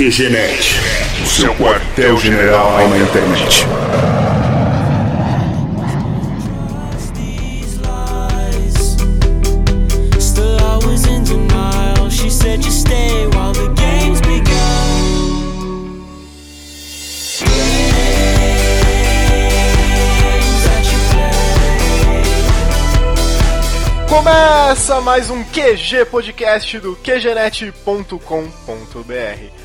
[0.00, 0.80] QGNet,
[1.22, 3.66] o seu quartel-general na internet.
[24.90, 28.16] Começa mais um QG Podcast do QGNet.com.br.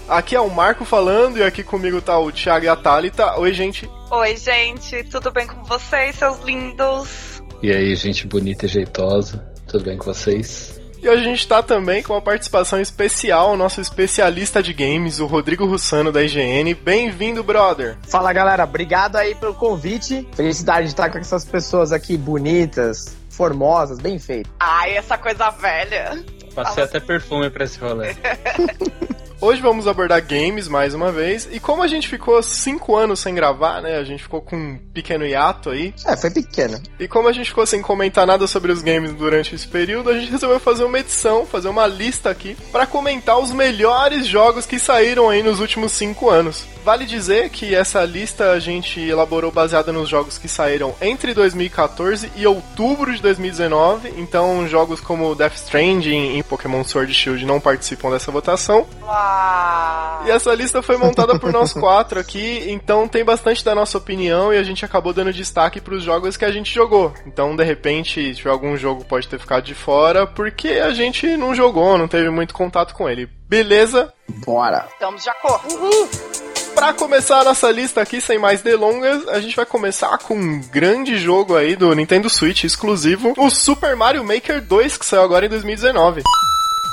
[0.07, 3.35] Aqui é o Marco falando e aqui comigo tá o Thiago e a Thalita.
[3.39, 3.89] Oi, gente.
[4.11, 7.41] Oi, gente, tudo bem com vocês, seus lindos?
[7.63, 10.79] E aí, gente bonita e jeitosa, tudo bem com vocês?
[11.05, 15.27] E hoje a gente tá também com uma participação especial, nosso especialista de games, o
[15.27, 16.73] Rodrigo Russano da IGN.
[16.73, 17.95] Bem-vindo, brother.
[18.07, 20.27] Fala galera, obrigado aí pelo convite.
[20.35, 24.51] Felicidade de estar com essas pessoas aqui bonitas, formosas, bem feitas.
[24.59, 26.25] Ai, essa coisa velha.
[26.55, 28.15] Passei até perfume pra esse rolê.
[29.45, 31.47] Hoje vamos abordar games mais uma vez.
[31.51, 33.97] E como a gente ficou cinco anos sem gravar, né?
[33.97, 35.93] A gente ficou com um pequeno hiato aí.
[36.03, 36.81] É, foi pequena.
[36.99, 40.17] E como a gente ficou sem comentar nada sobre os games durante esse período, a
[40.17, 44.79] gente resolveu fazer uma edição, fazer uma lista aqui para comentar os melhores jogos que
[44.79, 46.65] saíram aí nos últimos cinco anos.
[46.83, 52.31] Vale dizer que essa lista a gente elaborou baseada nos jogos que saíram entre 2014
[52.35, 54.11] e outubro de 2019.
[54.17, 58.87] Então, jogos como Death Stranding e Pokémon Sword e Shield não participam dessa votação.
[59.01, 59.34] Uau.
[60.25, 64.53] E essa lista foi montada por nós quatro aqui, então tem bastante da nossa opinião
[64.53, 67.13] e a gente acabou dando destaque para os jogos que a gente jogou.
[67.25, 71.53] Então, de repente, se algum jogo pode ter ficado de fora porque a gente não
[71.53, 73.29] jogou, não teve muito contato com ele.
[73.47, 74.11] Beleza?
[74.45, 74.87] Bora.
[74.91, 75.67] Estamos de acordo.
[76.73, 80.61] Pra começar a nossa lista aqui, sem mais delongas, a gente vai começar com um
[80.69, 85.45] grande jogo aí do Nintendo Switch exclusivo, o Super Mario Maker 2, que saiu agora
[85.45, 86.21] em 2019.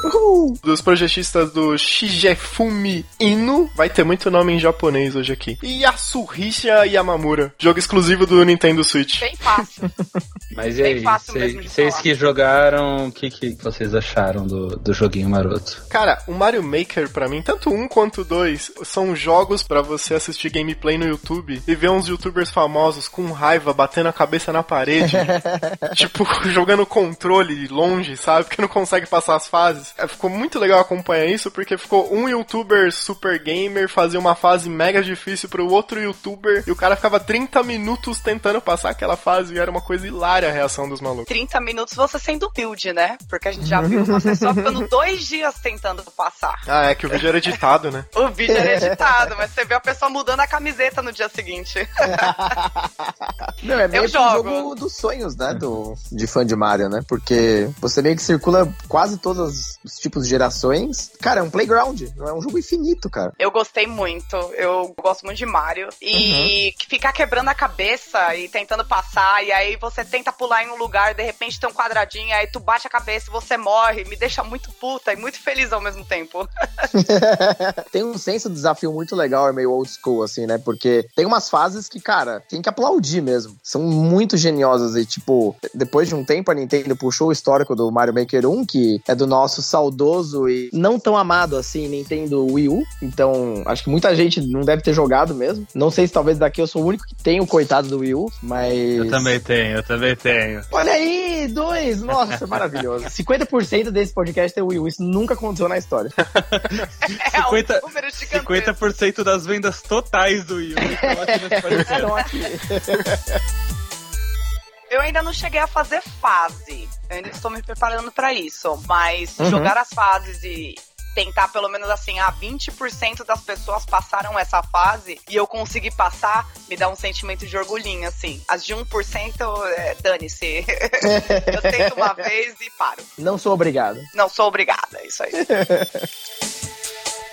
[0.05, 0.59] Uhul.
[0.63, 5.59] Dos projetistas do Shigefumi Inu, vai ter muito nome em japonês hoje aqui.
[5.63, 9.21] E Yasuhisa Yamamura, jogo exclusivo do Nintendo Switch.
[9.21, 9.91] Bem fácil.
[10.55, 15.29] Mas e Bem aí, vocês que jogaram, o que, que vocês acharam do, do joguinho
[15.29, 15.85] maroto?
[15.89, 20.51] Cara, o Mario Maker, pra mim, tanto um quanto dois, são jogos pra você assistir
[20.51, 25.17] gameplay no YouTube e ver uns youtubers famosos com raiva batendo a cabeça na parede,
[25.95, 28.45] tipo, jogando controle longe, sabe?
[28.45, 29.95] Porque não consegue passar as fases.
[29.97, 34.69] É, ficou muito legal acompanhar isso, porque ficou um youtuber super gamer fazer uma fase
[34.69, 39.55] mega difícil pro outro youtuber e o cara ficava 30 minutos tentando passar aquela fase
[39.55, 41.27] e era uma coisa hilária a reação dos malucos.
[41.27, 43.17] 30 minutos você sendo humilde, né?
[43.29, 46.61] Porque a gente já viu uma pessoa ficando dois dias tentando passar.
[46.67, 48.05] Ah, é que o vídeo era editado, né?
[48.15, 51.89] O vídeo era editado, mas você vê a pessoa mudando a camiseta no dia seguinte.
[53.63, 54.51] Não, é meio Eu que um jogo.
[54.51, 57.01] jogo dos sonhos, né, do, de fã de Mario, né?
[57.07, 61.13] Porque você meio que circula quase todos os tipos de gerações.
[61.21, 63.33] Cara, é um playground, não é um jogo infinito, cara.
[63.39, 64.37] Eu gostei muito.
[64.55, 65.89] Eu gosto muito de Mario.
[66.01, 70.71] E que ficar quebrando a cabeça e tentando passar, e aí você tenta pular em
[70.71, 74.05] um lugar, de repente tem um quadradinho, aí tu bate a cabeça e você morre.
[74.05, 76.49] Me deixa muito puta e muito feliz ao mesmo tempo.
[77.93, 80.59] tem um senso de desafio muito legal, é meio old school, assim, né?
[80.59, 83.57] Porque tem umas fases que, cara, tem que aplaudir mesmo.
[83.63, 87.91] São muito geniosas e, tipo, depois de um tempo a Nintendo puxou o histórico do
[87.91, 92.69] Mario Maker 1, que é do nosso saudoso e não tão amado assim Nintendo Wii
[92.69, 92.83] U.
[93.01, 95.67] Então, acho que muita gente não deve ter jogado mesmo.
[95.75, 98.15] Não sei se talvez daqui eu sou o único que tem o coitado do Wii
[98.15, 98.73] U, mas.
[98.73, 100.63] Eu também tenho, eu também tenho.
[100.71, 102.01] Olha aí, dois!
[102.03, 103.05] Nossa, maravilhoso.
[103.11, 104.89] 50% desse podcast é Wii U.
[104.89, 106.11] Isso nunca aconteceu na história.
[107.35, 108.53] É 50 um número gigantesco.
[108.77, 110.57] 50% das vendas totais do
[112.17, 112.43] aqui.
[114.91, 116.89] Eu ainda não cheguei a fazer fase.
[117.09, 118.81] Eu ainda estou me preparando pra isso.
[118.87, 119.51] Mas Uhum.
[119.51, 120.75] jogar as fases e
[121.15, 126.49] tentar pelo menos assim, ah, 20% das pessoas passaram essa fase e eu consegui passar,
[126.69, 128.43] me dá um sentimento de orgulhinho, assim.
[128.49, 130.65] As de 1%, é, dane-se.
[131.53, 133.03] eu tento uma vez e paro.
[133.19, 134.01] Não sou obrigado.
[134.15, 135.33] Não sou obrigada, é isso aí.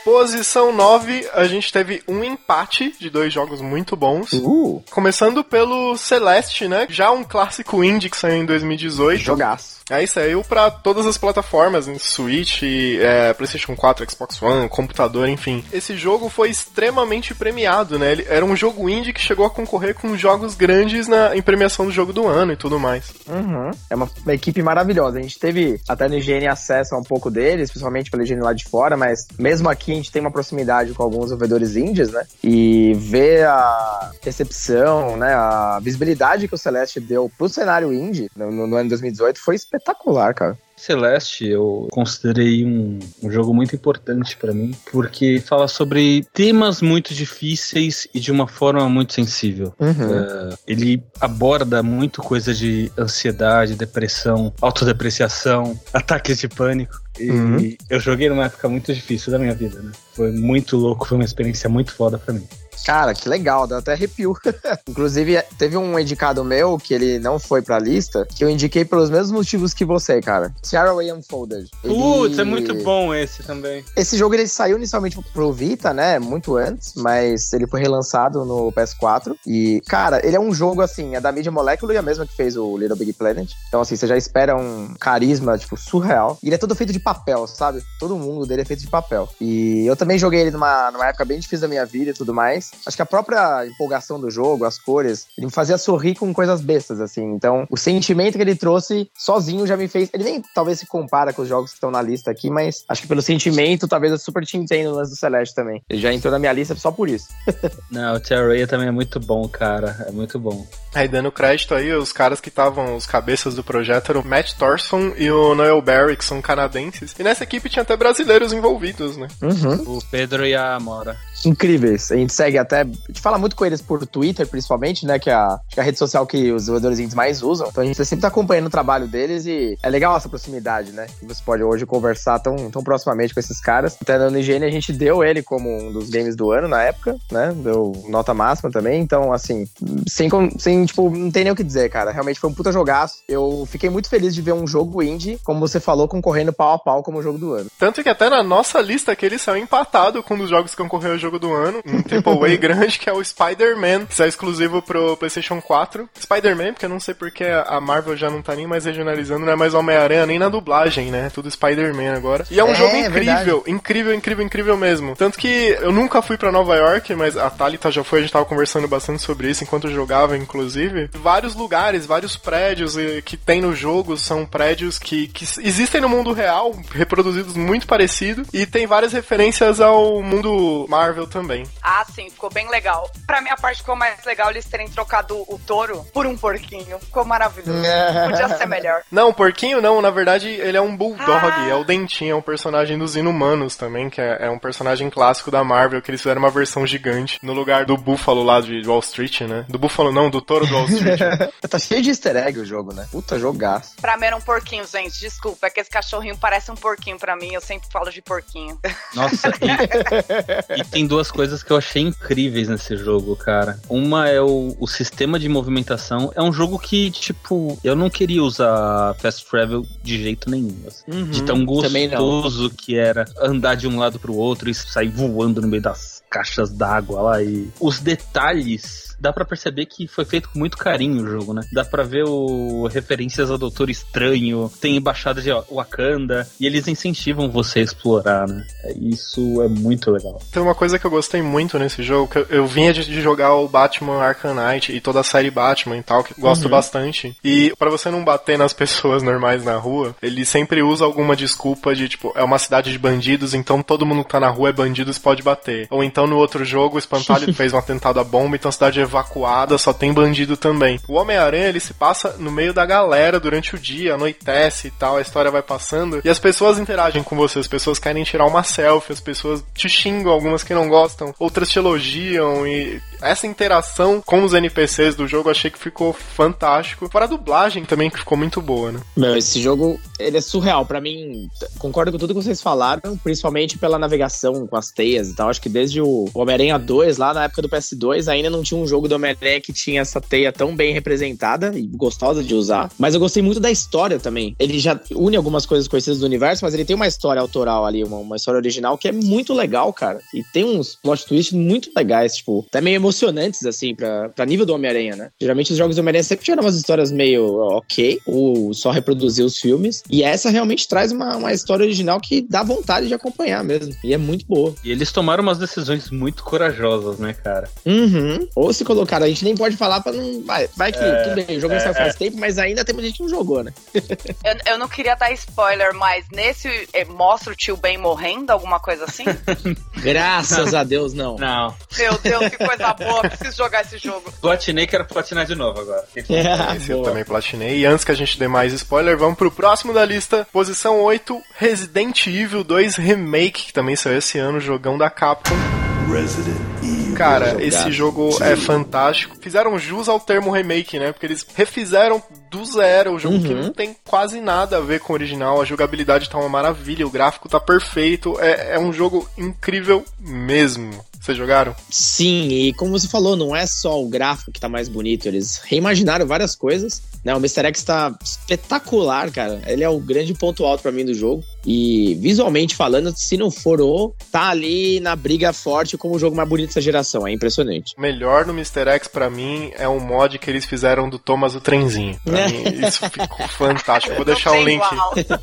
[0.04, 4.34] Posição 9, a gente teve um empate de dois jogos muito bons.
[4.34, 6.88] Uh, Começando pelo Celeste, né?
[6.90, 9.22] Já um clássico indie que saiu em 2018.
[9.22, 9.80] jogaço.
[9.90, 15.64] Aí saiu pra todas as plataformas, em Switch, é, PlayStation 4, Xbox One, computador, enfim.
[15.74, 18.12] Esse jogo foi extremamente premiado, né?
[18.12, 21.86] Ele era um jogo indie que chegou a concorrer com jogos grandes na, em premiação
[21.86, 23.12] do jogo do ano e tudo mais.
[23.28, 23.72] Uhum.
[23.90, 25.18] É uma, uma equipe maravilhosa.
[25.18, 28.54] A gente teve até no IGN acesso a um pouco deles, principalmente pela IGN lá
[28.54, 32.24] de fora, mas mesmo aqui a gente tem uma proximidade com alguns desenvolvedores indies, né?
[32.44, 35.34] E ver a recepção, né?
[35.34, 39.56] A visibilidade que o Celeste deu pro cenário indie no, no- no ano 2018 foi
[39.56, 40.58] espetacular, cara.
[40.80, 47.14] Celeste eu considerei um, um jogo muito importante pra mim, porque fala sobre temas muito
[47.14, 49.74] difíceis e de uma forma muito sensível.
[49.80, 49.90] Uhum.
[50.14, 57.00] É, ele aborda muito coisa de ansiedade, depressão, autodepreciação, ataques de pânico.
[57.20, 57.76] E Uhum.
[57.90, 59.92] eu joguei numa época muito difícil da minha vida, né?
[60.14, 62.48] Foi muito louco, foi uma experiência muito foda pra mim.
[62.86, 64.36] Cara, que legal, deu até arrepio.
[64.88, 69.10] Inclusive, teve um indicado meu que ele não foi pra lista, que eu indiquei pelos
[69.10, 70.52] mesmos motivos que você, cara.
[70.68, 71.70] Tearaway Unfolded.
[71.84, 73.84] Ele- Putz, é muito bom esse também.
[73.96, 76.20] Esse jogo ele saiu inicialmente pro Vita, né?
[76.20, 79.36] Muito antes, mas ele foi relançado no PS4.
[79.46, 82.56] E, cara, ele é um jogo assim, é da Media Molecule, a mesma que fez
[82.56, 83.52] o Little Big Planet.
[83.68, 86.38] Então, assim, você já espera um carisma, tipo, surreal.
[86.42, 87.84] E ele é todo feito de papel, sabe?
[88.00, 89.28] Todo mundo dele é feito de papel.
[89.40, 92.34] E eu também joguei ele numa, numa época bem difícil da minha vida e tudo
[92.34, 92.69] mais.
[92.86, 96.62] Acho que a própria empolgação do jogo, as cores, ele me fazia sorrir com coisas
[96.62, 97.24] bestas, assim.
[97.34, 100.10] Então, o sentimento que ele trouxe sozinho já me fez.
[100.14, 103.02] Ele nem talvez se compara com os jogos que estão na lista aqui, mas acho
[103.02, 105.82] que pelo sentimento, talvez eu super te entendo no lance do Celeste também.
[105.90, 107.28] Ele já entrou na minha lista só por isso.
[107.92, 110.06] Não, o Terraria também é muito bom, cara.
[110.08, 110.66] É muito bom.
[110.94, 114.54] Aí dando crédito aí, os caras que estavam os cabeças do projeto eram o Matt
[114.54, 117.16] Thorson e o Noel Barry, que são canadenses.
[117.18, 119.28] E nessa equipe tinha até brasileiros envolvidos, né?
[119.42, 119.98] Uhum.
[119.98, 121.18] O Pedro e a Amora.
[121.46, 122.12] Incríveis.
[122.12, 122.82] A gente segue até.
[122.82, 125.20] A gente fala muito com eles por Twitter, principalmente, né?
[125.20, 127.68] Que é a, que é a rede social que os jogadores mais usam.
[127.70, 131.08] Então a gente sempre tá acompanhando o trabalho deles e é legal essa proximidade, né?
[131.20, 133.98] Que você pode hoje conversar tão, tão proximamente com esses caras.
[134.02, 137.16] Até no IGN a gente deu ele como um dos games do ano na época,
[137.32, 137.54] né?
[137.56, 139.02] Deu nota máxima também.
[139.02, 139.68] Então, assim,
[140.08, 142.12] sem, sem tipo, não tem nem o que dizer, cara.
[142.12, 143.24] Realmente foi um puta jogaço.
[143.28, 146.80] Eu fiquei muito feliz de ver um jogo indie, como você falou, concorrendo pau a
[146.80, 147.70] pau como jogo do ano.
[147.78, 150.82] Tanto que até na nossa lista que ele saiu empatado com um dos jogos que
[150.82, 152.02] concorreu ao jogo do ano, um
[152.50, 156.10] AAA grande, que é o Spider-Man, que saiu exclusivo pro PlayStation 4.
[156.20, 159.54] Spider-Man, porque eu não sei porque a Marvel já não tá nem mais regionalizando, não
[159.54, 161.30] é mais Homem-Aranha nem na dublagem, né?
[161.34, 162.46] Tudo Spider-Man agora.
[162.52, 165.16] E é um É, jogo é incrível, incrível, incrível, incrível mesmo.
[165.16, 168.32] Tanto que eu nunca fui pra Nova York, mas a Thalita já foi, a gente
[168.32, 171.10] tava conversando bastante sobre isso enquanto eu jogava, inclusive.
[171.14, 176.10] Vários lugares, vários prédios eh, que tem no jogo são prédios que, que existem no
[176.10, 181.64] mundo real, reproduzidos muito parecido, e tem várias referências ao mundo Marvel também.
[181.82, 183.12] Ah, sim, ficou bem legal.
[183.28, 186.38] Pra mim, a parte que ficou mais legal eles terem trocado o touro por um
[186.38, 186.98] porquinho.
[187.00, 187.82] Ficou maravilhoso.
[188.32, 189.02] Podia ser melhor.
[189.12, 191.68] Não, o porquinho não, na verdade ele é um bulldog, Ah.
[191.70, 195.52] é o Dentinho, é um personagem dos Inumanos também, que é, é um personagem clássico
[195.52, 199.00] da Marvel, que eles fizeram uma versão gigante, no lugar do Búfalo lá de Wall
[199.00, 199.66] Street, né?
[199.68, 201.20] Do Búfalo não, do touro do Wall Street.
[201.70, 203.06] tá cheio de easter egg o jogo, né?
[203.12, 203.96] Puta jogaço.
[204.00, 205.20] Pra mim era um porquinho, gente.
[205.20, 207.54] Desculpa, é que esse cachorrinho parece um porquinho pra mim.
[207.54, 208.80] Eu sempre falo de porquinho.
[209.14, 213.80] Nossa, e, e tem duas coisas que eu achei incríveis nesse jogo, cara.
[213.90, 216.32] Uma é o, o sistema de movimentação.
[216.36, 220.76] É um jogo que, tipo, eu não queria usar fast travel de jeito nenhum.
[220.88, 221.26] assim.
[221.26, 225.68] de tão gostoso que era andar de um lado pro outro e sair voando no
[225.68, 230.60] meio das caixas d'água lá e os detalhes dá pra perceber que foi feito com
[230.60, 231.62] muito carinho o jogo, né?
[231.72, 237.50] Dá pra ver o referências ao Doutor Estranho, tem embaixada de Wakanda e eles incentivam
[237.50, 238.66] você a explorar, né?
[238.84, 240.42] É, Isso é muito legal.
[240.52, 243.22] Tem uma coisa que eu gostei muito nesse jogo, que eu, eu vinha de, de
[243.22, 247.36] jogar o Batman Arkham Knight e toda a série Batman e tal, que gosto bastante.
[247.44, 251.94] E pra você não bater nas pessoas normais na rua, ele sempre usa alguma desculpa
[251.94, 254.74] de, tipo, é uma cidade de bandidos, então todo mundo que tá na rua é
[254.74, 255.88] bandido, você pode bater.
[255.90, 259.00] Ou então no outro jogo, o Espantalho fez um atentado à bomba, então a cidade
[259.00, 261.00] é evacuada, só tem bandido também.
[261.08, 265.18] O Homem-Aranha, ele se passa no meio da galera durante o dia, anoitece e tal,
[265.18, 268.64] a história vai passando, e as pessoas interagem com você, as pessoas querem tirar uma
[268.64, 274.22] selfie, as pessoas te xingam, algumas que não gostam, outras te elogiam, e essa interação
[274.26, 277.10] com os NPCs do jogo achei que ficou fantástico.
[277.10, 279.00] Fora a dublagem também, que ficou muito boa, né?
[279.16, 280.86] Meu, esse jogo, ele é surreal.
[280.86, 285.36] Pra mim, concordo com tudo que vocês falaram, principalmente pela navegação com as teias e
[285.36, 285.50] tal.
[285.50, 288.88] Acho que desde o Homem-Aranha 2, lá na época do PS2, ainda não tinha um
[288.88, 292.92] jogo do Homem-Aranha que tinha essa teia tão bem representada e gostosa de usar.
[292.98, 294.56] Mas eu gostei muito da história também.
[294.60, 298.04] Ele já une algumas coisas conhecidas do universo, mas ele tem uma história autoral ali,
[298.04, 300.20] uma, uma história original que é muito legal, cara.
[300.34, 304.66] E tem uns plot twists muito legais, tipo, até meio emocionantes, assim, pra, pra nível
[304.66, 305.30] do Homem-Aranha, né?
[305.40, 307.46] Geralmente os jogos do Homem-Aranha sempre tiveram umas histórias meio
[307.78, 310.04] ok, ou só reproduzir os filmes.
[310.10, 313.94] E essa realmente traz uma, uma história original que dá vontade de acompanhar mesmo.
[314.04, 314.74] E é muito boa.
[314.84, 317.70] E eles tomaram umas decisões decisões muito corajosas, né, cara?
[317.86, 318.48] Uhum.
[318.56, 320.44] Ou se colocar, a gente nem pode falar pra não.
[320.44, 322.18] Vai, vai que É, tudo bem, o jogo é, saiu faz é.
[322.18, 323.72] tempo, mas ainda tem muita gente que não jogou, né?
[323.94, 328.80] Eu, eu não queria dar spoiler, mas nesse eh, mostra o tio Ben morrendo, alguma
[328.80, 329.26] coisa assim?
[330.02, 331.36] Graças a Deus, não.
[331.36, 331.76] Não.
[331.98, 334.32] Meu Deus, que coisa boa, preciso jogar esse jogo.
[334.42, 336.06] Platinei, quero platinar de novo agora.
[336.76, 337.80] Esse eu também platinei.
[337.80, 340.48] E antes que a gente dê mais spoiler, vamos pro próximo da lista.
[340.52, 345.89] Posição 8, Resident Evil 2 Remake, que também saiu esse ano, jogão da Capcom.
[346.12, 347.16] Resident Evil.
[347.16, 349.36] Cara, esse jogo é fantástico.
[349.42, 351.12] Fizeram jus ao termo remake, né?
[351.12, 353.64] Porque eles refizeram do zero o jogo que Uhum.
[353.64, 355.62] não tem quase nada a ver com o original.
[355.62, 358.38] A jogabilidade tá uma maravilha, o gráfico tá perfeito.
[358.40, 360.92] É, é um jogo incrível mesmo.
[361.30, 361.76] Vocês jogaram?
[361.92, 365.62] Sim, e como você falou, não é só o gráfico que tá mais bonito, eles
[365.64, 367.04] reimaginaram várias coisas.
[367.24, 367.36] Né?
[367.36, 367.68] O Mr.
[367.68, 369.62] X tá espetacular, cara.
[369.68, 371.44] Ele é o grande ponto alto pra mim do jogo.
[371.66, 376.36] E visualmente falando, se não for o, tá ali na briga forte como o jogo
[376.36, 377.28] mais bonito dessa geração.
[377.28, 377.94] É impressionante.
[377.98, 378.90] O melhor no Mr.
[378.90, 382.20] X pra mim é um mod que eles fizeram do Thomas o Trenzinho.
[382.24, 384.16] Pra mim, isso ficou fantástico.
[384.16, 384.84] Vou deixar um link.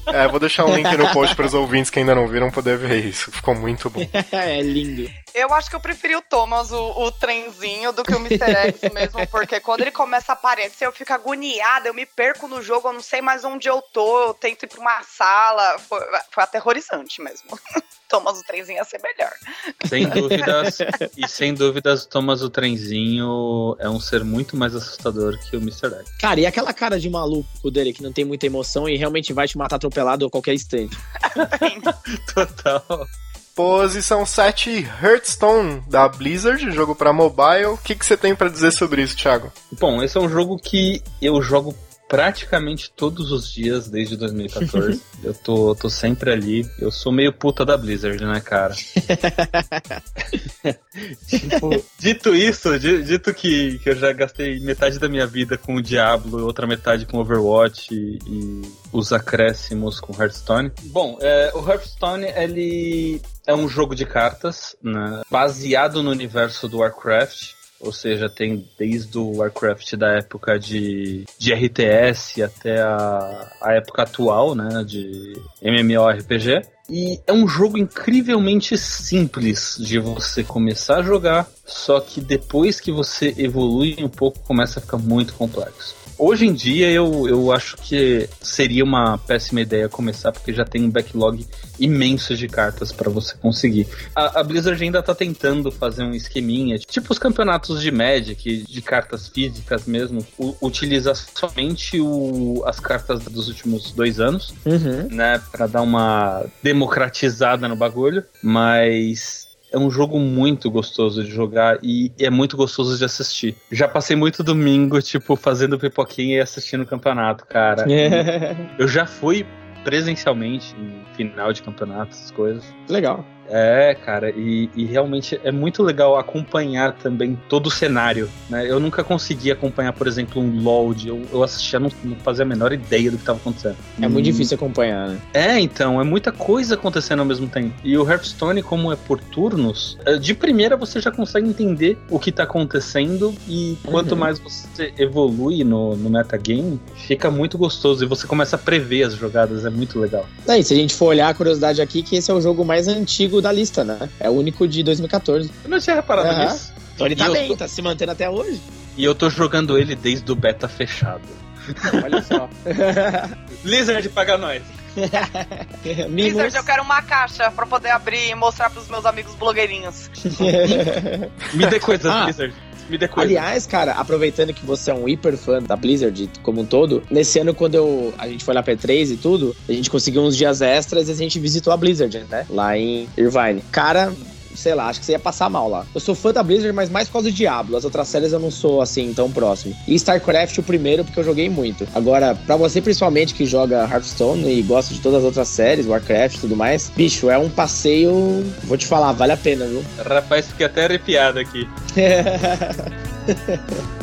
[0.07, 2.78] É, vou deixar um link no post para os ouvintes que ainda não viram poder
[2.78, 3.31] ver isso.
[3.31, 4.00] Ficou muito bom.
[4.33, 5.09] é lindo.
[5.37, 8.57] Eu acho que eu preferi o Thomas, o, o trenzinho, do que o Mr.
[8.57, 12.62] X mesmo, porque quando ele começa a aparecer, eu fico agoniada, eu me perco no
[12.62, 15.78] jogo, eu não sei mais onde eu tô, eu tento ir pra uma sala.
[15.81, 16.00] Foi,
[16.31, 17.50] foi aterrorizante mesmo.
[18.09, 19.33] Thomas, o trenzinho ia ser melhor.
[19.87, 20.78] Sem dúvidas.
[21.19, 25.93] e sem dúvidas, Thomas o Trenzinho é um ser muito mais assustador que o Mr.
[25.93, 26.16] X.
[26.19, 29.47] Cara, e aquela cara de maluco dele que não tem muita emoção e realmente vai
[29.47, 30.97] te matar atropelado a qualquer instante.
[32.33, 33.07] Total.
[33.57, 37.65] Posição 7, Hearthstone, da Blizzard, jogo pra mobile.
[37.69, 39.51] O que, que você tem pra dizer sobre isso, Thiago?
[39.81, 41.75] Bom, esse é um jogo que eu jogo
[42.09, 45.01] praticamente todos os dias desde 2014.
[45.23, 46.69] eu tô, tô sempre ali.
[46.79, 48.75] Eu sou meio puta da Blizzard, né, cara?
[51.29, 55.77] Tipo, dito isso, di- dito que, que eu já gastei metade da minha vida com
[55.77, 60.73] o Diablo, outra metade com Overwatch e, e os acréscimos com Hearthstone.
[60.85, 66.79] Bom, é, o Hearthstone ele é um jogo de cartas né, baseado no universo do
[66.79, 67.53] Warcraft.
[67.80, 74.02] Ou seja, tem desde o Warcraft da época de, de RTS até a, a época
[74.02, 74.83] atual, né?
[74.85, 76.62] De MMORPG.
[76.88, 82.92] E é um jogo incrivelmente simples de você começar a jogar, só que depois que
[82.92, 85.97] você evolui um pouco, começa a ficar muito complexo.
[86.19, 90.83] Hoje em dia eu, eu acho que seria uma péssima ideia começar, porque já tem
[90.85, 91.47] um backlog
[91.79, 93.87] imenso de cartas para você conseguir.
[94.15, 98.83] A, a Blizzard ainda tá tentando fazer um esqueminha, tipo os campeonatos de Magic, de
[98.83, 105.09] cartas físicas mesmo, u- utiliza somente o, as cartas dos últimos dois anos Uhum.
[105.11, 111.79] né, Pra dar uma democratizada no bagulho, mas é um jogo muito gostoso de jogar
[111.83, 113.57] e é muito gostoso de assistir.
[113.71, 117.85] Já passei muito domingo, tipo, fazendo pipoquinha e assistindo o campeonato, cara.
[118.79, 119.47] Eu já fui
[119.85, 122.65] presencialmente em final de campeonato, essas coisas.
[122.89, 123.25] Legal.
[123.49, 128.69] É, cara, e, e realmente é muito legal acompanhar também todo o cenário, né?
[128.69, 132.49] Eu nunca consegui acompanhar, por exemplo, um LoL, eu, eu assistia, não, não fazia a
[132.49, 133.76] menor ideia do que estava acontecendo.
[134.00, 135.19] É muito Hum, difícil acompanhar, né?
[135.35, 137.73] é, então, é muita coisa acontecendo ao mesmo tempo.
[137.85, 142.19] E o Hearthstone, como é por turnos, eh, de primeira você já consegue entender o
[142.19, 144.19] que tá acontecendo e quanto Uhum.
[144.19, 149.15] mais você evolui no, no metagame, fica muito gostoso e você começa a prever as
[149.15, 150.26] jogadas, é muito legal.
[150.49, 152.65] É, e se a gente for olhar a curiosidade aqui, que esse é o jogo
[152.65, 154.09] mais antigo da lista, né?
[154.21, 155.50] É o único de 2014.
[155.64, 156.45] Eu não tinha reparado Aham.
[156.52, 156.73] nisso.
[156.95, 158.61] Então ele E tá eu bem, tô- tá se mantendo até hoje.
[158.97, 161.23] E eu tô jogando ele desde o beta fechado.
[162.02, 162.49] Olha só.
[163.62, 164.62] Blizzard paga nós.
[166.11, 170.11] Blizzard, eu quero uma caixa pra poder abrir e mostrar pros meus amigos blogueirinhos.
[171.55, 172.25] Me dê coisas, Ah.
[172.25, 172.55] Blizzard.
[172.88, 173.09] Me dê.
[173.16, 177.38] Aliás, cara, aproveitando que você é um hiper fã da Blizzard como um todo, nesse
[177.38, 180.37] ano, quando eu, a gente foi lá pra E3 e tudo, a gente conseguiu uns
[180.37, 182.47] dias extras e a gente visitou a Blizzard, né?
[182.49, 183.62] Lá em Irvine.
[183.71, 184.12] Cara.
[184.57, 185.87] Sei lá, acho que você ia passar mal lá.
[185.95, 187.77] Eu sou fã da Blizzard, mas mais por causa do Diablo.
[187.77, 189.77] As outras séries eu não sou assim tão próximo.
[189.87, 191.87] E StarCraft o primeiro, porque eu joguei muito.
[191.95, 196.37] Agora, pra você principalmente que joga Hearthstone e gosta de todas as outras séries, Warcraft
[196.37, 198.45] e tudo mais, bicho, é um passeio.
[198.65, 199.85] Vou te falar, vale a pena, viu?
[200.05, 201.69] Rapaz, fiquei até arrepiado aqui.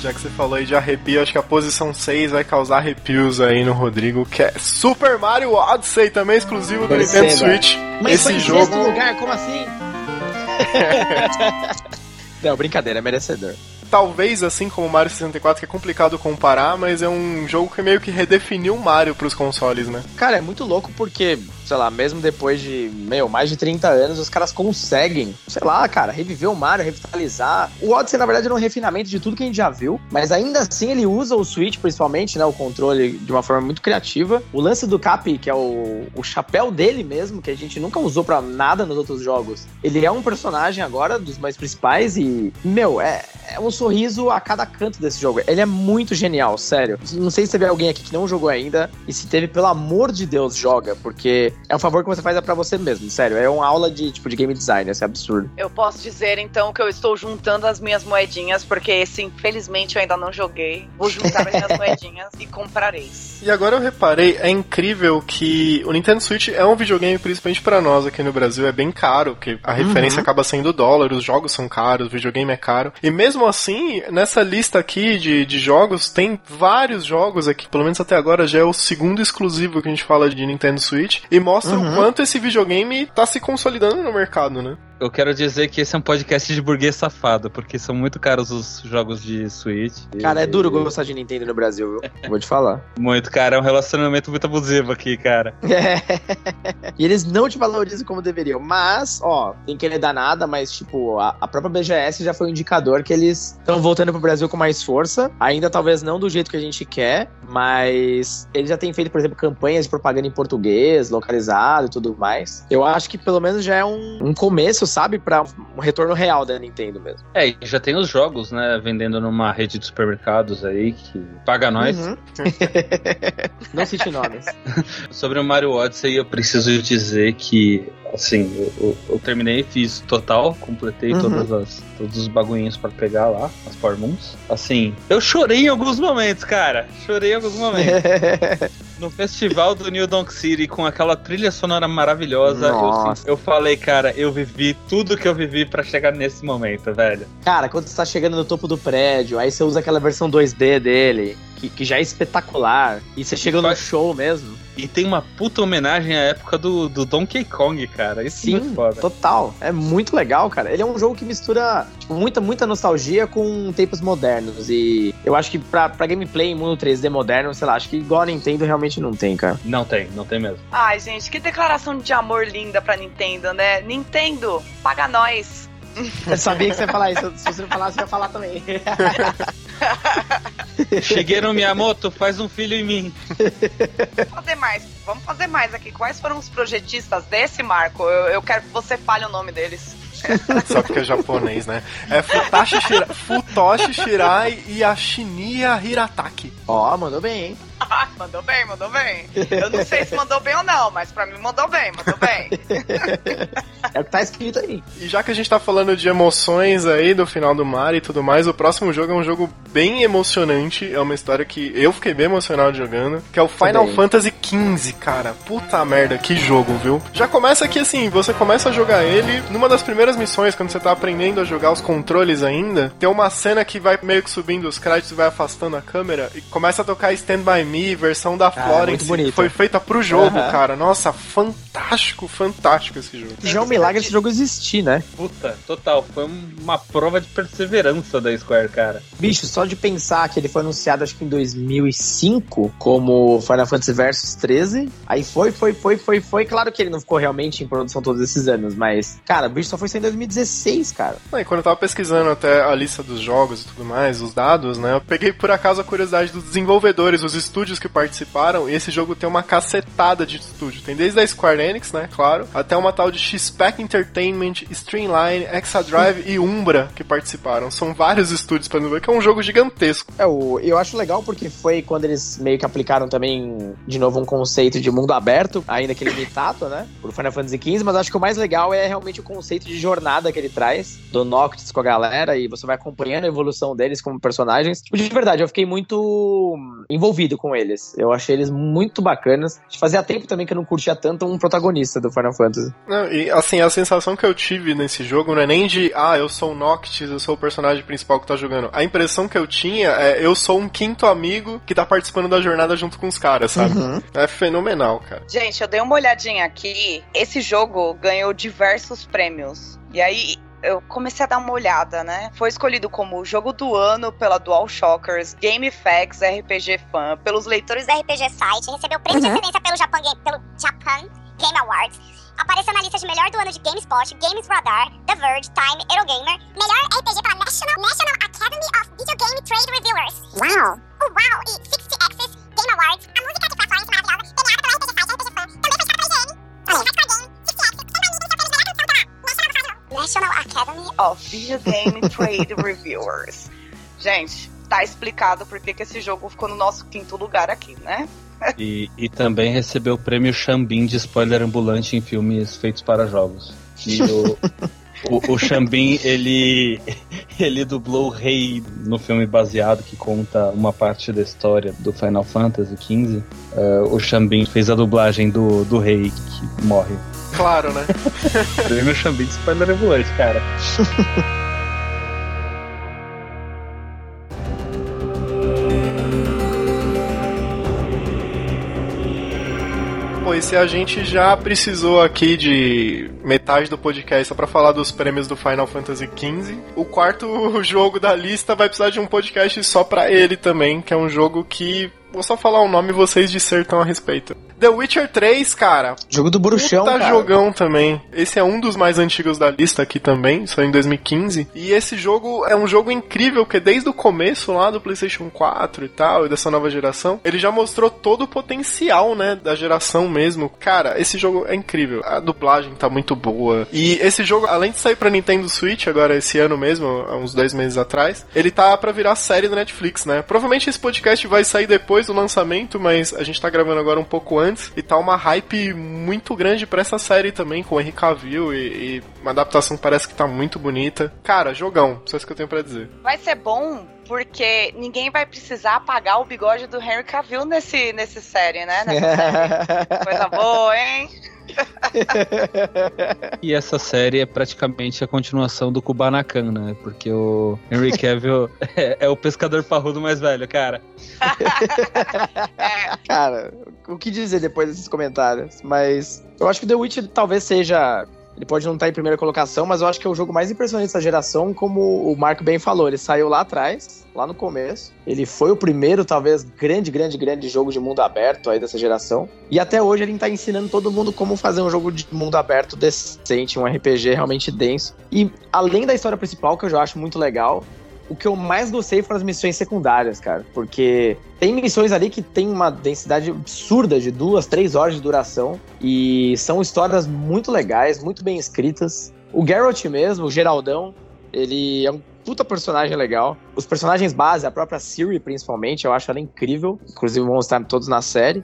[0.00, 3.40] Já que você falou aí de arrepio, acho que a posição 6 vai causar arrepios
[3.40, 6.96] aí no Rodrigo, que é Super Mario Odyssey, também exclusivo do.
[6.96, 7.74] Nintendo Switch.
[8.00, 8.64] Mas foi Esse em jogo.
[8.66, 9.66] sexto lugar, como assim?
[12.42, 13.54] Não, brincadeira, é merecedor.
[13.90, 17.82] talvez assim como o Mario 64, que é complicado comparar, mas é um jogo que
[17.82, 20.02] meio que redefiniu o Mario pros consoles, né?
[20.16, 24.18] Cara, é muito louco porque sei lá, mesmo depois de, meu, mais de 30 anos,
[24.18, 27.70] os caras conseguem, sei lá, cara, reviver o Mario, revitalizar.
[27.82, 30.32] O Odyssey, na verdade, era um refinamento de tudo que a gente já viu, mas
[30.32, 34.42] ainda assim ele usa o Switch, principalmente, né, o controle, de uma forma muito criativa.
[34.50, 38.00] O lance do Cap, que é o, o chapéu dele mesmo, que a gente nunca
[38.00, 42.50] usou pra nada nos outros jogos, ele é um personagem agora dos mais principais e,
[42.64, 45.42] meu, é, é um sorriso a cada canto desse jogo.
[45.46, 46.98] Ele é muito genial, sério.
[47.12, 50.10] Não sei se teve alguém aqui que não jogou ainda, e se teve, pelo amor
[50.10, 53.36] de Deus, joga, porque é um favor que você faz é pra você mesmo, sério.
[53.36, 55.50] É uma aula de, tipo, de game design, isso é absurdo.
[55.56, 60.02] Eu posso dizer então que eu estou juntando as minhas moedinhas, porque esse infelizmente eu
[60.02, 60.88] ainda não joguei.
[60.96, 63.10] Vou juntar as minhas moedinhas e comprarei.
[63.42, 67.80] E agora eu reparei, é incrível que o Nintendo Switch é um videogame, principalmente pra
[67.80, 71.22] nós aqui no Brasil, é bem caro, porque a referência acaba sendo o dólar, os
[71.22, 72.92] jogos são caros, o videogame é caro.
[73.02, 78.00] E mesmo assim, nessa lista aqui de, de jogos, tem vários jogos aqui, pelo menos
[78.00, 81.38] até agora já é o segundo exclusivo que a gente fala de Nintendo Switch, e
[81.48, 84.76] mostra o quanto esse videogame tá se consolidando no mercado, né?
[85.00, 88.50] Eu quero dizer que esse é um podcast de burguês safado, porque são muito caros
[88.50, 89.94] os jogos de Switch.
[90.20, 92.10] Cara, é duro gostar de Nintendo no Brasil, viu?
[92.28, 92.84] Vou te falar.
[92.98, 93.54] Muito, cara.
[93.54, 95.54] É um relacionamento muito abusivo aqui, cara.
[95.78, 96.92] É.
[96.98, 98.58] E eles não te valorizam como deveriam.
[98.58, 102.48] Mas, ó, tem que ele dar nada, mas, tipo, a, a própria BGS já foi
[102.48, 105.30] um indicador que eles estão voltando pro Brasil com mais força.
[105.38, 109.18] Ainda talvez não do jeito que a gente quer, mas eles já têm feito, por
[109.18, 112.66] exemplo, campanhas de propaganda em português, localizado e tudo mais.
[112.70, 115.44] Eu acho que pelo menos já é um, um começo, sabe, pra
[115.76, 117.26] um retorno real da Nintendo mesmo.
[117.34, 121.70] É, e já tem os jogos, né, vendendo numa rede de supermercados aí que paga
[121.70, 121.96] nós.
[121.98, 122.16] Uhum.
[123.72, 124.46] não cite nomes.
[125.10, 130.56] Sobre o Mario Odyssey, eu preciso dizer que, assim, eu, eu- eu terminei, fiz total,
[130.60, 131.20] completei Uhum.
[131.20, 134.36] todas as, todos os bagulhinhos pra pegar lá, as Power Moons.
[134.48, 136.88] Assim, eu chorei em alguns momentos, cara.
[137.06, 137.92] Chorei em alguns momentos.
[138.98, 144.12] No festival do New Donk City, com aquela trilha sonora maravilhosa, eu, eu falei, cara,
[144.16, 147.24] eu vivi tudo que eu vivi pra chegar nesse momento, velho.
[147.44, 150.80] Cara, quando você tá chegando no topo do prédio, aí você usa aquela versão 2D
[150.80, 154.56] dele, que, que já é espetacular, e você chega no show mesmo.
[154.78, 158.22] E tem uma puta homenagem à época do, do Donkey Kong, cara.
[158.22, 159.00] Isso é Sim, muito foda.
[159.00, 159.52] total.
[159.60, 160.72] É muito legal, cara.
[160.72, 164.70] Ele é um jogo que mistura tipo, muita, muita nostalgia com tempos modernos.
[164.70, 167.96] E eu acho que pra, pra gameplay em mundo 3D moderno, sei lá, acho que
[167.96, 169.58] igual a Nintendo realmente não tem, cara.
[169.64, 170.60] Não tem, não tem mesmo.
[170.70, 173.80] Ai, gente, que declaração de amor linda pra Nintendo, né?
[173.80, 175.67] Nintendo, paga nós.
[176.26, 177.32] Eu sabia que você ia falar isso.
[177.36, 178.62] Se você não falasse, eu ia falar também.
[181.02, 183.14] Shigeru Miyamoto, faz um filho em mim.
[184.16, 185.92] Vamos fazer mais, vamos fazer mais aqui.
[185.92, 188.04] Quais foram os projetistas desse, Marco?
[188.04, 189.96] Eu, eu quero que você fale o nome deles.
[190.66, 191.82] Só porque é japonês, né?
[192.10, 196.52] É Futashi Shira, Futoshi Shirai e a Shinya Hirataki.
[196.66, 197.58] Ó, mandou bem, hein?
[198.18, 199.26] Mandou bem, mandou bem.
[199.50, 202.50] Eu não sei se mandou bem ou não, mas pra mim mandou bem, mandou bem.
[203.94, 204.82] É o que tá escrito aí.
[205.00, 208.00] E já que a gente tá falando de emoções aí do final do Mario e
[208.00, 210.92] tudo mais, o próximo jogo é um jogo bem emocionante.
[210.92, 213.22] É uma história que eu fiquei bem emocionado jogando.
[213.32, 213.94] Que é o Final Também.
[213.94, 215.34] Fantasy XV, cara.
[215.46, 217.00] Puta merda, que jogo, viu?
[217.12, 219.42] Já começa que assim, você começa a jogar ele.
[219.50, 223.30] Numa das primeiras missões, quando você tá aprendendo a jogar os controles ainda, tem uma
[223.30, 226.30] cena que vai meio que subindo os créditos e vai afastando a câmera.
[226.34, 227.64] E começa a tocar Stand By
[227.96, 228.88] Versão da Cara, Florence.
[228.90, 229.26] muito bonito.
[229.26, 230.50] que Foi feita pro jogo, Aham.
[230.50, 230.76] cara.
[230.76, 233.34] Nossa, fantástico, fantástico esse jogo.
[233.42, 235.02] Já é um milagre esse jogo existir, né?
[235.16, 236.04] Puta, total.
[236.14, 239.02] Foi um- uma prova de perseverança da Square, cara.
[239.18, 243.92] Bicho, só de pensar que ele foi anunciado acho que em 2005 como Final Fantasy
[243.92, 244.88] Versus 13.
[245.06, 246.44] Aí foi, foi, foi, foi, foi.
[246.44, 249.68] Claro que ele não ficou realmente em produção todos esses anos, mas, cara, o bicho
[249.68, 251.16] só foi sair em 2016, cara.
[251.32, 254.32] Ah, E quando eu tava pesquisando até a lista dos jogos e tudo mais, os
[254.34, 254.94] dados, né?
[254.94, 259.28] Eu peguei por acaso a curiosidade dos desenvolvedores, os estúdios que participaram, esse jogo tem
[259.28, 260.80] uma cacetada de estúdio.
[260.82, 262.08] Tem desde a Square Enix, né?
[262.14, 267.68] Claro, até uma tal de X-Pac Entertainment, Streamline, Exadrive e Umbra que participaram.
[267.68, 270.12] São vários estúdios pra desenvolver, que é um jogo gigantesco.
[270.16, 274.20] É, o, eu acho legal porque foi quando eles meio que aplicaram também, de novo,
[274.20, 276.86] um conceito de mundo aberto, ainda que limitado, né?
[277.02, 279.76] Pro Final Fantasy XV, mas acho que o mais legal é realmente o conceito de
[279.78, 283.74] jornada que ele traz, do Noctis com a galera, e você vai acompanhando a evolução
[283.74, 284.80] deles como personagens.
[284.80, 285.98] Tipo, de verdade, eu fiquei muito
[286.56, 287.94] hum, envolvido com eles.
[287.96, 289.60] Eu achei eles muito bacanas.
[289.78, 292.74] Fazia tempo também que eu não curtia tanto um protagonista do Final Fantasy.
[292.86, 296.16] Não, e assim, a sensação que eu tive nesse jogo não é nem de, ah,
[296.16, 298.70] eu sou o Noctis, eu sou o personagem principal que tá jogando.
[298.72, 302.40] A impressão que eu tinha é, eu sou um quinto amigo que tá participando da
[302.40, 303.74] jornada junto com os caras, sabe?
[304.14, 305.22] É fenomenal, cara.
[305.28, 307.02] Gente, eu dei uma olhadinha aqui.
[307.14, 309.78] Esse jogo ganhou diversos prêmios.
[309.92, 310.36] E aí.
[310.62, 312.30] Eu comecei a dar uma olhada, né?
[312.34, 318.30] Foi escolhido como jogo do ano pela DualShockers, GameFAQs, RPG Fan, pelos leitores do RPG
[318.30, 322.00] Site, recebeu prêmio de excelência pelo Japan Game, pelo Japan Game Awards.
[322.38, 326.38] Apareceu na lista de melhor do ano de GameSpot, Games Radar, The Verge, Time, Eurogamer.
[326.54, 326.77] Melhor
[341.30, 343.50] Video Game Trade Reviewers.
[343.98, 348.08] Gente, tá explicado por que esse jogo ficou no nosso quinto lugar aqui, né?
[348.56, 353.52] E, e também recebeu o prêmio Xambin de spoiler ambulante em filmes feitos para jogos.
[353.86, 354.38] E o,
[355.10, 356.80] o, o Xambin, ele,
[357.38, 362.24] ele dublou o rei no filme baseado que conta uma parte da história do Final
[362.24, 363.22] Fantasy XV.
[363.56, 366.94] Eh, o Xambin fez a dublagem do, do rei que morre.
[367.38, 367.86] Claro, né?
[368.66, 370.42] Prêmio Xambin de spoiler ambulante, cara.
[380.38, 384.92] E se a gente já precisou aqui de metade do podcast só pra falar dos
[384.92, 387.26] prêmios do Final Fantasy XV, o quarto
[387.64, 391.08] jogo da lista vai precisar de um podcast só pra ele também, que é um
[391.08, 391.90] jogo que.
[392.12, 394.36] Vou só falar o nome e vocês dissertam a respeito.
[394.58, 395.94] The Witcher 3, cara.
[396.08, 397.10] Jogo do bruxão, Puta cara.
[397.10, 398.00] jogão também.
[398.12, 401.48] Esse é um dos mais antigos da lista aqui também, saiu em 2015.
[401.54, 405.84] E esse jogo é um jogo incrível, porque desde o começo lá do PlayStation 4
[405.84, 410.08] e tal, e dessa nova geração, ele já mostrou todo o potencial, né, da geração
[410.08, 410.48] mesmo.
[410.58, 412.02] Cara, esse jogo é incrível.
[412.04, 413.66] A dublagem tá muito boa.
[413.72, 417.34] E esse jogo, além de sair pra Nintendo Switch agora esse ano mesmo, há uns
[417.34, 420.22] 10 meses atrás, ele tá pra virar série do Netflix, né?
[420.22, 424.04] Provavelmente esse podcast vai sair depois do lançamento, mas a gente tá gravando agora um
[424.04, 427.92] pouco antes e tá uma hype muito grande pra essa série também, com o Henry
[427.92, 428.58] Cavill e,
[428.96, 431.12] e uma adaptação que parece que tá muito bonita.
[431.22, 432.88] Cara, jogão, só isso que eu tenho pra dizer.
[433.02, 438.22] Vai ser bom porque ninguém vai precisar apagar o bigode do Henry Cavill nesse, nesse
[438.22, 438.84] série, né?
[438.86, 440.04] Nessa série.
[440.04, 441.10] Coisa boa, hein?
[443.42, 446.76] E essa série é praticamente a continuação do Kubanakan, né?
[446.82, 450.80] Porque o Henry Cavill é, é o pescador parrudo mais velho, cara.
[452.58, 453.52] É, Cara,
[453.86, 455.62] o que dizer depois desses comentários?
[455.62, 458.06] Mas eu acho que The Witcher talvez seja.
[458.38, 460.48] Ele pode não estar em primeira colocação, mas eu acho que é o jogo mais
[460.48, 462.86] impressionante dessa geração, como o Marco bem falou.
[462.86, 464.92] Ele saiu lá atrás, lá no começo.
[465.04, 469.28] Ele foi o primeiro, talvez, grande, grande, grande jogo de mundo aberto aí dessa geração.
[469.50, 472.76] E até hoje ele tá ensinando todo mundo como fazer um jogo de mundo aberto
[472.76, 474.94] decente, um RPG realmente denso.
[475.10, 477.64] E além da história principal, que eu já acho muito legal,
[478.08, 480.44] o que eu mais gostei foram as missões secundárias, cara.
[480.54, 485.60] Porque tem missões ali que tem uma densidade absurda de duas, três horas de duração.
[485.80, 489.12] E são histórias muito legais, muito bem escritas.
[489.32, 490.94] O Geralt mesmo, o Geraldão,
[491.32, 493.36] ele é um puta personagem legal.
[493.54, 496.78] Os personagens base, a própria Siri principalmente, eu acho ela incrível.
[496.88, 498.42] Inclusive vão estar todos na série.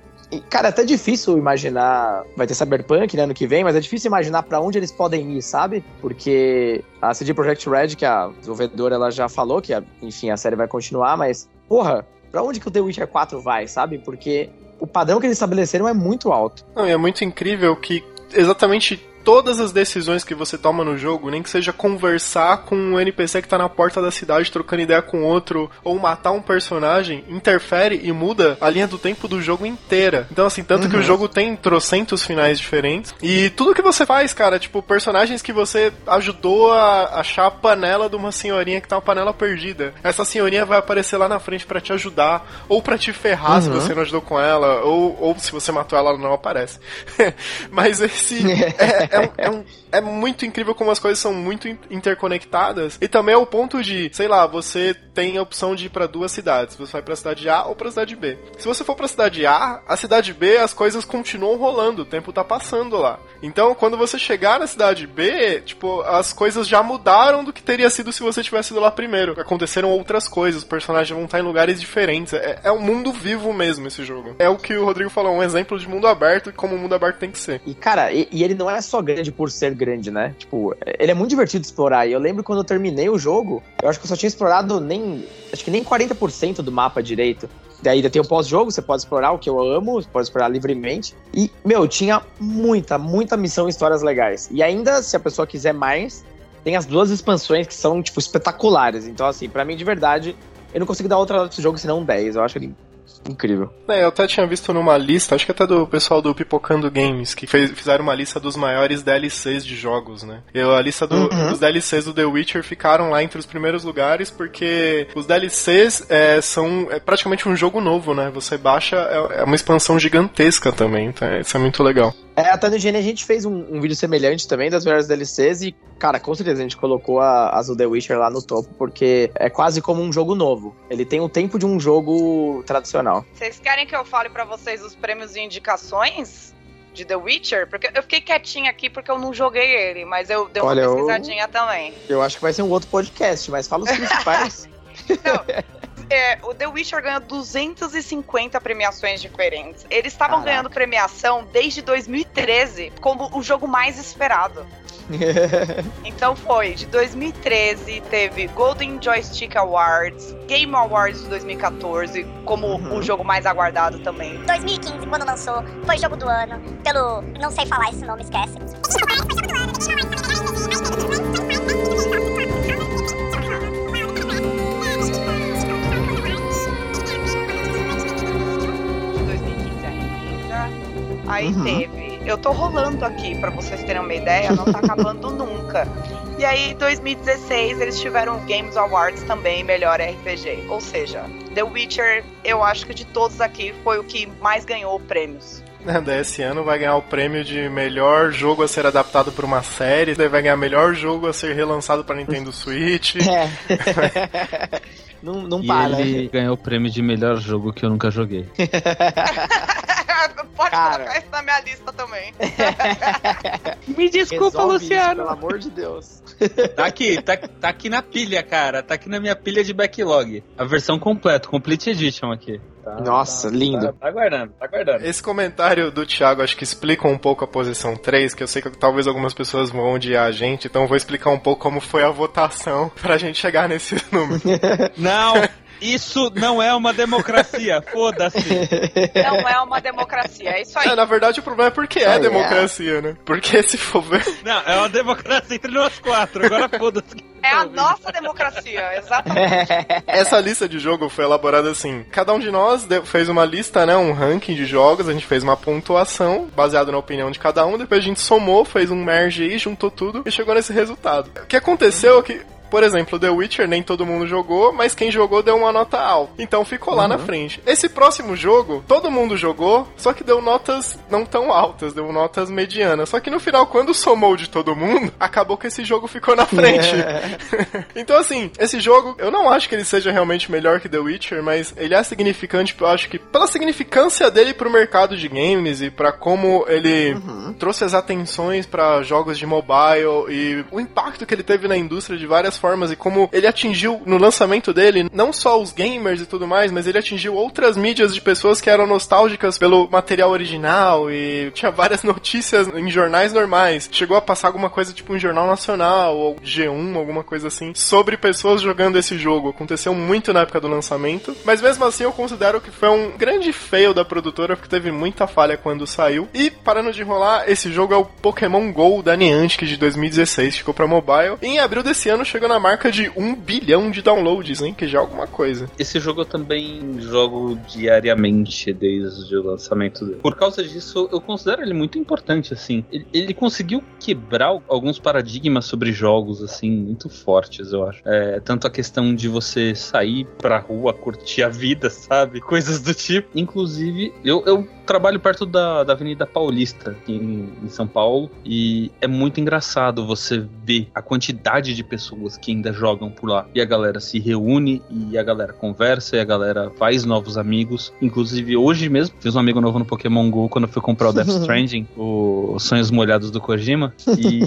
[0.48, 2.24] Cara, é até difícil imaginar.
[2.36, 5.36] Vai ter Cyberpunk né, ano que vem, mas é difícil imaginar pra onde eles podem
[5.36, 5.84] ir, sabe?
[6.00, 10.36] Porque a CD Projekt Red, que a desenvolvedora, ela já falou que, a- enfim, a
[10.36, 13.98] série vai continuar, mas, porra, pra onde que o The Witcher 4 vai, sabe?
[13.98, 16.64] Porque o padrão que eles estabeleceram é muito alto.
[16.74, 21.30] Não, e é muito incrível que exatamente todas as decisões que você toma no jogo,
[21.30, 25.00] nem que seja conversar com um NPC que tá na porta da cidade trocando ideia
[25.02, 29.64] com outro, ou matar um personagem, interfere e muda a linha do tempo do jogo
[29.66, 30.26] inteira.
[30.30, 33.14] Então, assim, tanto que o jogo tem trocentos finais diferentes.
[33.22, 38.08] E tudo que você faz, cara, tipo, personagens que você ajudou a achar a panela
[38.08, 39.94] de uma senhorinha que tá uma panela perdida.
[40.02, 43.68] Essa senhorinha vai aparecer lá na frente pra te ajudar, ou pra te ferrar se
[43.68, 43.80] Uhum.
[43.80, 46.78] você não ajudou com ela, ou, ou se você matou ela, ela não aparece.
[47.70, 48.44] Mas esse
[48.78, 49.64] é, é um- é um-
[49.96, 52.98] é muito incrível como as coisas são muito in- interconectadas.
[53.00, 56.06] E também é o ponto de, sei lá, você tem a opção de ir pra
[56.06, 56.76] duas cidades.
[56.76, 58.38] Você vai pra cidade A ou pra cidade B.
[58.58, 62.32] Se você for pra cidade A, a cidade B, as coisas continuam rolando, o tempo
[62.32, 63.18] tá passando lá.
[63.42, 67.90] Então, quando você chegar na cidade B, tipo, as coisas já mudaram do que teria
[67.90, 69.38] sido se você tivesse ido lá primeiro.
[69.40, 72.32] Aconteceram outras coisas, os personagens vão estar em lugares diferentes.
[72.32, 74.34] É, é um mundo vivo mesmo esse jogo.
[74.38, 76.94] É o que o Rodrigo falou, um exemplo de mundo aberto e como o mundo
[76.94, 77.60] aberto tem que ser.
[77.66, 80.34] E, cara, e, e ele não é só grande por ser grande, né?
[80.38, 82.06] Tipo, ele é muito divertido de explorar.
[82.06, 84.80] E eu lembro quando eu terminei o jogo, eu acho que eu só tinha explorado
[84.80, 85.24] nem.
[85.52, 87.48] Acho que nem 40% do mapa direito.
[87.82, 90.48] Daí ainda tem o pós-jogo, você pode explorar o que eu amo, você pode explorar
[90.48, 91.14] livremente.
[91.34, 94.48] E, meu, tinha muita, muita missão e histórias legais.
[94.50, 96.24] E ainda, se a pessoa quiser mais,
[96.62, 99.06] tem as duas expansões que são, tipo, espetaculares.
[99.06, 100.34] Então, assim, pra mim, de verdade,
[100.72, 102.36] eu não consigo dar outra nota desse jogo senão um 10.
[102.36, 102.74] Eu acho ele
[103.28, 103.72] incrível.
[103.88, 107.34] É, eu até tinha visto numa lista, acho que até do pessoal do Pipocando Games,
[107.34, 110.42] que fez- fizeram uma lista dos maiores DLCs de jogos, né?
[110.54, 111.48] E a lista do- Uhum.
[111.50, 116.40] dos DLCs do The Witcher ficaram lá entre os primeiros lugares, porque os DLCs é,
[116.40, 118.30] são é praticamente um jogo novo, né?
[118.34, 122.14] Você baixa, é, é uma expansão gigantesca também, então isso é muito legal.
[122.36, 125.62] É, até no IGN a gente fez um, um vídeo semelhante também das melhores DLCs
[125.62, 128.68] e, cara, com certeza a gente colocou a, as do The Witcher lá no topo,
[128.76, 130.74] porque é quase como um jogo novo.
[130.90, 133.24] Ele tem o tempo de um jogo tradicional.
[133.32, 136.52] Vocês querem que eu fale pra vocês os prêmios e indicações?
[136.92, 137.68] De The Witcher?
[137.68, 140.82] Porque eu fiquei quietinha aqui porque eu não joguei ele, mas eu dei uma Olha,
[140.82, 141.92] eu- pesquisadinha também.
[142.08, 144.68] Eu acho que vai ser um outro podcast, mas fala os principais.
[146.10, 149.86] É, o The Witcher ganhou 250 premiações diferentes.
[149.90, 154.66] Eles estavam ganhando premiação desde 2013 como o jogo mais esperado.
[156.04, 162.98] Então foi, de 2013 teve Golden Joystick Awards, Game Awards de 2014 como Uhum.
[162.98, 164.42] o jogo mais aguardado também.
[164.46, 167.20] 2015, quando lançou, foi jogo do ano, pelo.
[167.38, 168.54] Não sei falar esse nome, esquece.
[168.54, 168.64] De
[181.26, 181.64] Aí Uhum.
[181.64, 182.20] teve.
[182.26, 185.86] Eu tô rolando aqui pra vocês terem uma ideia, não tá acabando nunca.
[186.38, 190.64] E aí, em 2016, eles tiveram o Games Awards também, melhor RPG.
[190.68, 194.98] Ou seja, The Witcher, eu acho que de todos aqui foi o que mais ganhou
[195.00, 195.62] prêmios.
[196.02, 199.62] Daí esse ano vai ganhar o prêmio de melhor jogo a ser adaptado por uma
[199.62, 203.16] série, daí vai ganhar melhor jogo a ser relançado para Nintendo Switch.
[203.16, 203.50] É.
[205.22, 206.00] não não E para.
[206.00, 208.46] ele ganhou o prêmio de melhor jogo que eu nunca joguei.
[210.56, 210.94] Pode Cara.
[210.96, 212.34] colocar isso na minha lista também.
[213.88, 215.16] Me desculpa, Resolve isso, Luciano.
[215.16, 216.22] pelo amor de Deus.
[216.74, 218.82] Tá aqui, tá, tá aqui na pilha, cara.
[218.82, 220.42] Tá aqui na minha pilha de backlog.
[220.56, 222.60] A versão completa, Complete Edition aqui.
[222.84, 223.86] Tá, Nossa, tá, lindo.
[223.86, 225.06] Tá, tá aguardando, tá aguardando.
[225.06, 228.60] Esse comentário do Thiago acho que explica um pouco a posição 3, que eu sei
[228.60, 231.80] que talvez algumas pessoas vão odiar a gente, então eu vou explicar um pouco como
[231.80, 234.42] foi a votação pra gente chegar nesses números.
[234.98, 235.34] Não,
[235.80, 237.82] isso não é uma democracia.
[237.92, 238.38] Foda-se.
[239.14, 240.88] Não é uma democracia, é isso aí.
[240.88, 242.18] É, na verdade o problema é porque é é.
[242.18, 243.16] democracia, né?
[243.24, 244.24] Porque se for ver.
[244.44, 246.44] Não, é uma democracia entre nós quatro.
[246.44, 247.34] Agora foda-se.
[247.42, 249.68] É a nossa democracia, exatamente.
[250.06, 252.02] Essa lista de jogo foi elaborada assim.
[252.10, 253.94] Cada um de nós fez uma lista, né?
[253.94, 257.76] Um ranking de jogos, a gente fez uma pontuação baseado na opinião de cada um,
[257.76, 261.30] depois a gente somou, fez um merge aí, juntou tudo e chegou nesse resultado.
[261.42, 262.53] O que aconteceu é que.
[262.70, 266.32] Por exemplo, The Witcher nem todo mundo jogou, mas quem jogou deu uma nota alta.
[266.38, 267.62] Então ficou lá na frente.
[267.66, 272.50] Esse próximo jogo, todo mundo jogou, só que deu notas não tão altas, deu notas
[272.50, 273.08] medianas.
[273.08, 276.46] Só que no final, quando somou de todo mundo, acabou que esse jogo ficou na
[276.46, 276.94] frente.
[277.94, 281.42] então, assim, esse jogo, eu não acho que ele seja realmente melhor que The Witcher,
[281.42, 285.90] mas ele é significante, eu acho que pela significância dele pro mercado de games e
[285.90, 287.16] pra como ele
[287.58, 292.18] trouxe as atenções pra jogos de mobile e o impacto que ele teve na indústria
[292.18, 296.24] de várias formas e como ele atingiu no lançamento dele não só os gamers e
[296.24, 301.10] tudo mais, mas ele atingiu outras mídias de pessoas que eram nostálgicas pelo material original
[301.10, 303.86] e tinha várias notícias em jornais normais.
[303.92, 308.16] Chegou a passar alguma coisa tipo um jornal nacional ou G1, alguma coisa assim, sobre
[308.16, 309.50] pessoas jogando esse jogo.
[309.50, 313.52] Aconteceu muito na época do lançamento, mas mesmo assim eu considero que foi um grande
[313.52, 316.26] fail da produtora porque teve muita falha quando saiu.
[316.32, 320.72] E parando de enrolar, esse jogo é o Pokémon GO da Niantic de 2016, ficou
[320.72, 321.36] pra mobile.
[321.42, 324.86] E em abril desse ano chegou na marca de 1 bilhão de downloads, hein, que
[324.86, 325.70] já é alguma coisa.
[325.78, 330.20] Esse jogo eu também jogo diariamente desde o lançamento dele.
[330.22, 332.84] Por causa disso, eu considero ele muito importante, assim.
[332.90, 338.00] Ele, ele conseguiu quebrar alguns paradigmas sobre jogos, assim, muito fortes, eu acho.
[338.04, 342.40] É, tanto a questão de você sair pra rua, curtir a vida, sabe?
[342.40, 343.28] Coisas do tipo.
[343.34, 348.90] Inclusive, eu, eu trabalho perto da, da Avenida Paulista, aqui em, em São Paulo, e
[349.00, 353.46] é muito engraçado você ver a quantidade de pessoas que ainda jogam por lá.
[353.54, 357.92] E a galera se reúne, e a galera conversa, e a galera faz novos amigos.
[358.00, 361.12] Inclusive, hoje mesmo, fiz um amigo novo no Pokémon GO quando eu fui comprar o
[361.12, 363.92] Death Stranding, o Sonhos Molhados do Kojima.
[364.18, 364.42] E,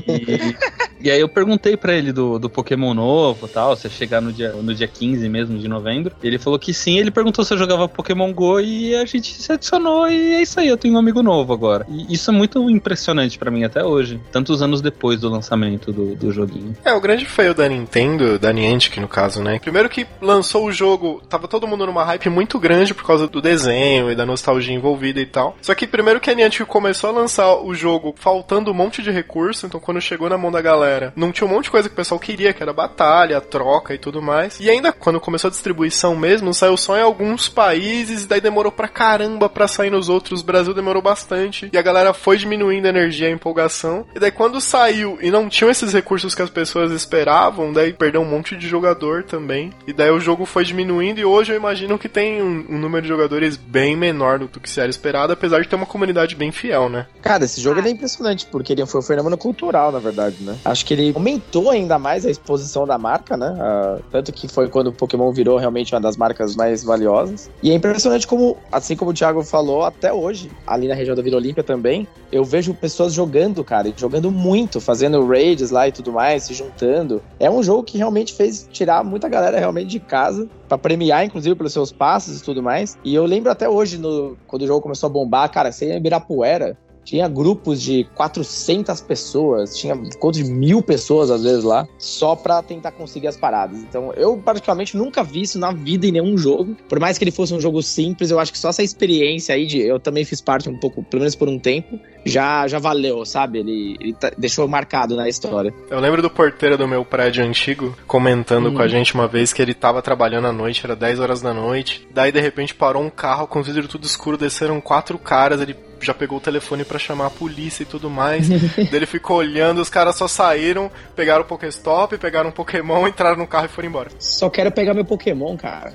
[1.02, 4.21] e aí eu perguntei pra ele do, do Pokémon novo e tal, se ia chegar
[4.21, 6.15] no dia, no dia 15 mesmo de novembro.
[6.21, 9.52] Ele falou que sim, ele perguntou se eu jogava Pokémon GO e a gente se
[9.52, 11.86] adicionou e é isso aí, eu tenho um amigo novo agora.
[11.90, 16.16] E isso é muito impressionante pra mim até hoje, tantos anos depois do lançamento do,
[16.16, 16.76] do joguinho.
[16.84, 19.60] É, o grande fail da Nintendo, da Niantic no caso, né?
[19.60, 23.42] Primeiro que lançou o jogo, tava todo mundo numa hype muito grande por causa do
[23.42, 25.56] desenho e da nostalgia envolvida e tal.
[25.62, 29.12] Só que primeiro que a Niantic começou a lançar o jogo faltando um monte de
[29.12, 31.13] recurso, então quando chegou na mão da galera.
[31.16, 33.98] Não tinha um monte de coisa que o pessoal queria, que era batalha, troca e
[33.98, 34.60] tudo mais.
[34.60, 38.72] E ainda quando começou a distribuição mesmo, saiu só em alguns países, e daí demorou
[38.72, 40.16] pra caramba pra sair nos outros.
[40.17, 41.69] O Brasil demorou bastante.
[41.71, 44.06] E a galera foi diminuindo a energia, a empolgação.
[44.15, 48.21] E daí quando saiu e não tinham esses recursos que as pessoas esperavam, daí perdeu
[48.21, 49.71] um monte de jogador também.
[49.86, 53.03] E daí o jogo foi diminuindo e hoje eu imagino que tem um, um número
[53.03, 56.51] de jogadores bem menor do que se era esperado, apesar de ter uma comunidade bem
[56.51, 57.08] fiel, né?
[57.21, 60.58] Cara, esse jogo ele é impressionante, porque ele foi um fenômeno cultural, na verdade, né?
[60.65, 63.56] Acho que ele aumentou ainda mais a exposição da marca, né?
[63.60, 67.49] Ah, tanto que foi quando o Pokémon virou realmente uma das marcas mais valiosas.
[67.62, 71.22] E é impressionante como, assim como o Thiago falou, até hoje, ali na região da
[71.22, 76.12] Vila Olímpia também, eu vejo pessoas jogando, cara, jogando muito, fazendo raids lá e tudo
[76.12, 77.22] mais, se juntando.
[77.39, 81.56] É um jogo que realmente fez tirar muita galera realmente de casa pra premiar, inclusive,
[81.56, 82.98] pelos seus passos e tudo mais.
[83.04, 85.93] E eu lembro até hoje, no, quando o jogo começou a bombar, cara, você ia
[85.93, 91.88] em Ibirapuera, tinha grupos de 400 pessoas, tinha conto de mil pessoas às vezes lá,
[91.98, 93.80] só pra tentar conseguir as paradas.
[93.80, 96.76] Então eu praticamente nunca vi isso na vida em nenhum jogo.
[96.89, 99.65] Por mais que ele fosse um jogo simples, eu acho que só essa experiência aí
[99.65, 99.80] de.
[99.80, 103.60] Eu também fiz parte um pouco, pelo menos por um tempo, já, já valeu, sabe?
[103.60, 105.74] Ele, ele tá- deixou marcado na história.
[105.89, 109.62] Eu lembro do porteiro do meu prédio antigo comentando com a gente uma vez que
[109.62, 112.06] ele tava trabalhando à noite, era 10 horas da noite.
[112.13, 115.87] Daí de repente parou um carro com o vidro tudo escuro, desceram quatro caras, ele
[116.01, 118.47] já pegou o telefone pra chamar a polícia e tudo mais.
[118.75, 123.38] Daí ele ficou olhando, os caras só saíram, pegaram o Pokéstop, pegaram um Pokémon, entraram
[123.38, 124.10] no carro e foram embora.
[124.19, 125.93] Só quero pegar meu Pokémon, cara.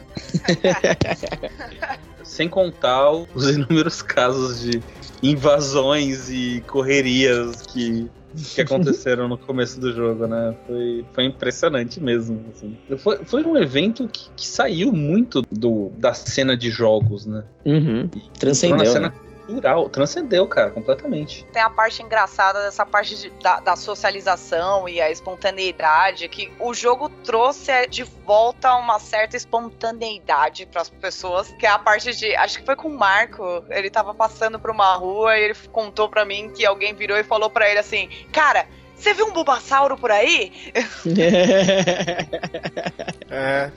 [2.23, 4.81] Sem contar os inúmeros casos de
[5.23, 8.09] invasões e correrias que,
[8.55, 10.55] que aconteceram no começo do jogo, né?
[10.67, 12.41] Foi, foi impressionante mesmo.
[12.51, 12.77] assim.
[12.99, 17.45] Foi, foi um evento que, que saiu muito do, da cena de jogos, né?
[17.65, 18.09] Uhum.
[18.39, 18.87] Transcendeu.
[18.87, 19.15] cena né?
[19.47, 21.45] Cultural, transcendeu, cara, completamente.
[21.53, 26.73] Tem a parte engraçada dessa parte de- da, da socialização e a espontaneidade, que o
[26.75, 32.15] jogo trouxe é, de volta uma certa espontaneidade para as pessoas, que é a parte
[32.17, 32.35] de.
[32.37, 36.09] Acho que foi com o Marco, ele tava passando por uma rua e ele contou
[36.09, 39.97] pra mim que alguém virou e falou pra ele assim: Cara, você viu um Bulbasauro
[39.97, 40.53] por aí?
[43.35, 43.71] É,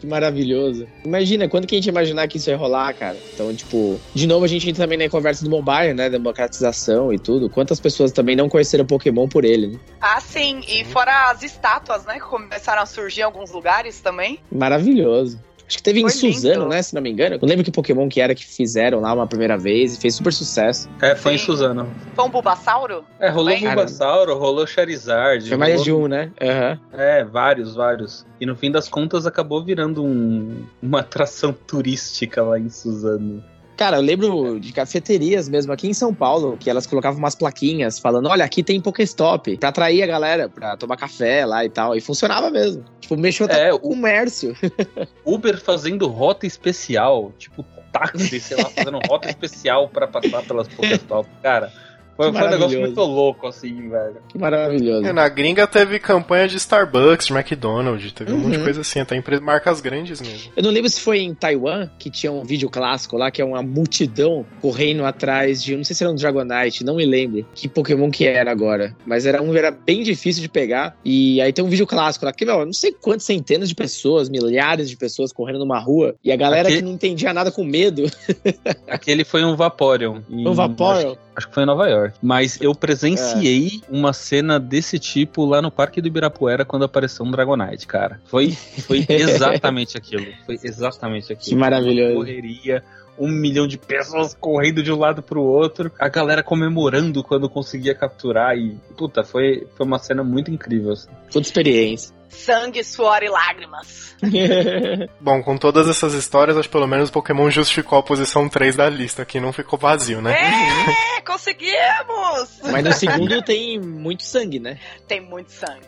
[0.00, 0.86] Que maravilhoso.
[1.04, 3.16] Imagina, quando que a gente ia imaginar que isso ia rolar, cara?
[3.34, 6.08] Então, tipo, de novo a gente entra também na conversa do mobile, né?
[6.08, 7.50] Democratização e tudo.
[7.50, 9.78] Quantas pessoas também não conheceram Pokémon por ele, né?
[10.00, 12.14] Ah, sim, e fora as estátuas, né?
[12.14, 14.38] Que começaram a surgir em alguns lugares também.
[14.50, 15.40] Maravilhoso.
[15.68, 16.34] Acho que teve em Foi lindo.
[16.34, 16.80] Suzano, né?
[16.82, 17.36] Se não me engano.
[17.40, 20.32] Eu lembro que Pokémon que era que fizeram lá uma primeira vez e fez super
[20.32, 20.88] sucesso.
[21.02, 21.44] É, foi em Sim.
[21.44, 21.86] Suzano.
[22.14, 23.04] Foi um Bulbasauro?
[23.20, 23.66] É, rolou Também?
[23.68, 25.46] Bulbasauro, rolou Charizard.
[25.46, 26.32] Foi mais rolou- de um, né?
[26.40, 26.80] Aham.
[26.94, 28.24] É, vários, vários.
[28.40, 33.44] E no fim das contas acabou virando um- uma atração turística lá em Suzano.
[33.78, 37.96] Cara, eu lembro de cafeterias mesmo aqui em São Paulo, que elas colocavam umas plaquinhas
[37.96, 41.94] falando: olha, aqui tem Pokéstop, pra atrair a galera pra tomar café lá e tal.
[41.94, 42.84] E funcionava mesmo.
[43.00, 44.56] Tipo, mexeu até É, o comércio.
[45.24, 51.28] Uber fazendo rota especial, tipo táxi, sei lá, fazendo rota especial pra passar pelas Pokéstop.
[51.40, 51.72] Cara,
[52.18, 52.80] foi, foi um negócio maravilhoso.
[52.82, 54.16] muito louco, assim, velho.
[54.28, 55.06] Que maravilhoso.
[55.06, 58.64] É, na gringa teve campanha de Starbucks, de McDonald's, teve um monte de Uhum.
[58.64, 60.50] coisa assim, até empre- marcas grandes mesmo.
[60.56, 63.44] Eu não lembro se foi em Taiwan que tinha um vídeo clássico lá, que é
[63.44, 65.76] uma multidão correndo atrás de.
[65.76, 68.94] Não sei se era um Dragonite, não me lembro que Pokémon que era agora.
[69.06, 70.96] Mas era um era bem difícil de pegar.
[71.04, 73.74] E aí tem um vídeo clássico lá, que, meu, eu não sei quantas centenas de
[73.74, 76.14] pessoas, milhares de pessoas correndo numa rua.
[76.24, 78.02] E a galera Aqui- que não entendia nada com medo.
[78.88, 80.20] Aquele foi um Vaporeon.
[80.28, 81.14] Um Vaporeon.
[81.38, 82.18] Acho, que foi em Nova York.
[82.20, 87.30] Mas eu presenciei uma cena desse tipo lá no Parque do Ibirapuera quando apareceu um
[87.30, 88.20] Dragonite, cara.
[88.24, 90.26] Foi, foi exatamente aquilo.
[90.44, 91.48] Foi exatamente aquilo.
[91.48, 92.16] Que maravilhoso.
[92.16, 92.82] Correria.
[93.16, 97.94] Um milhão de pessoas correndo de um lado pro outro, a galera comemorando quando conseguia
[97.94, 100.92] capturar e, puta, foi, foi uma cena muito incrível.
[100.92, 101.08] assim.
[101.30, 102.17] Toda experiência.
[102.28, 104.16] Sangue, suor e lágrimas.
[105.20, 108.76] Bom, com todas essas histórias, acho que pelo menos o Pokémon justificou a posição 3
[108.76, 110.34] da lista, que não ficou vazio, né?
[110.34, 112.60] É, conseguimos!
[112.70, 114.78] Mas no segundo tem muito sangue, né?
[115.06, 115.86] Tem muito sangue.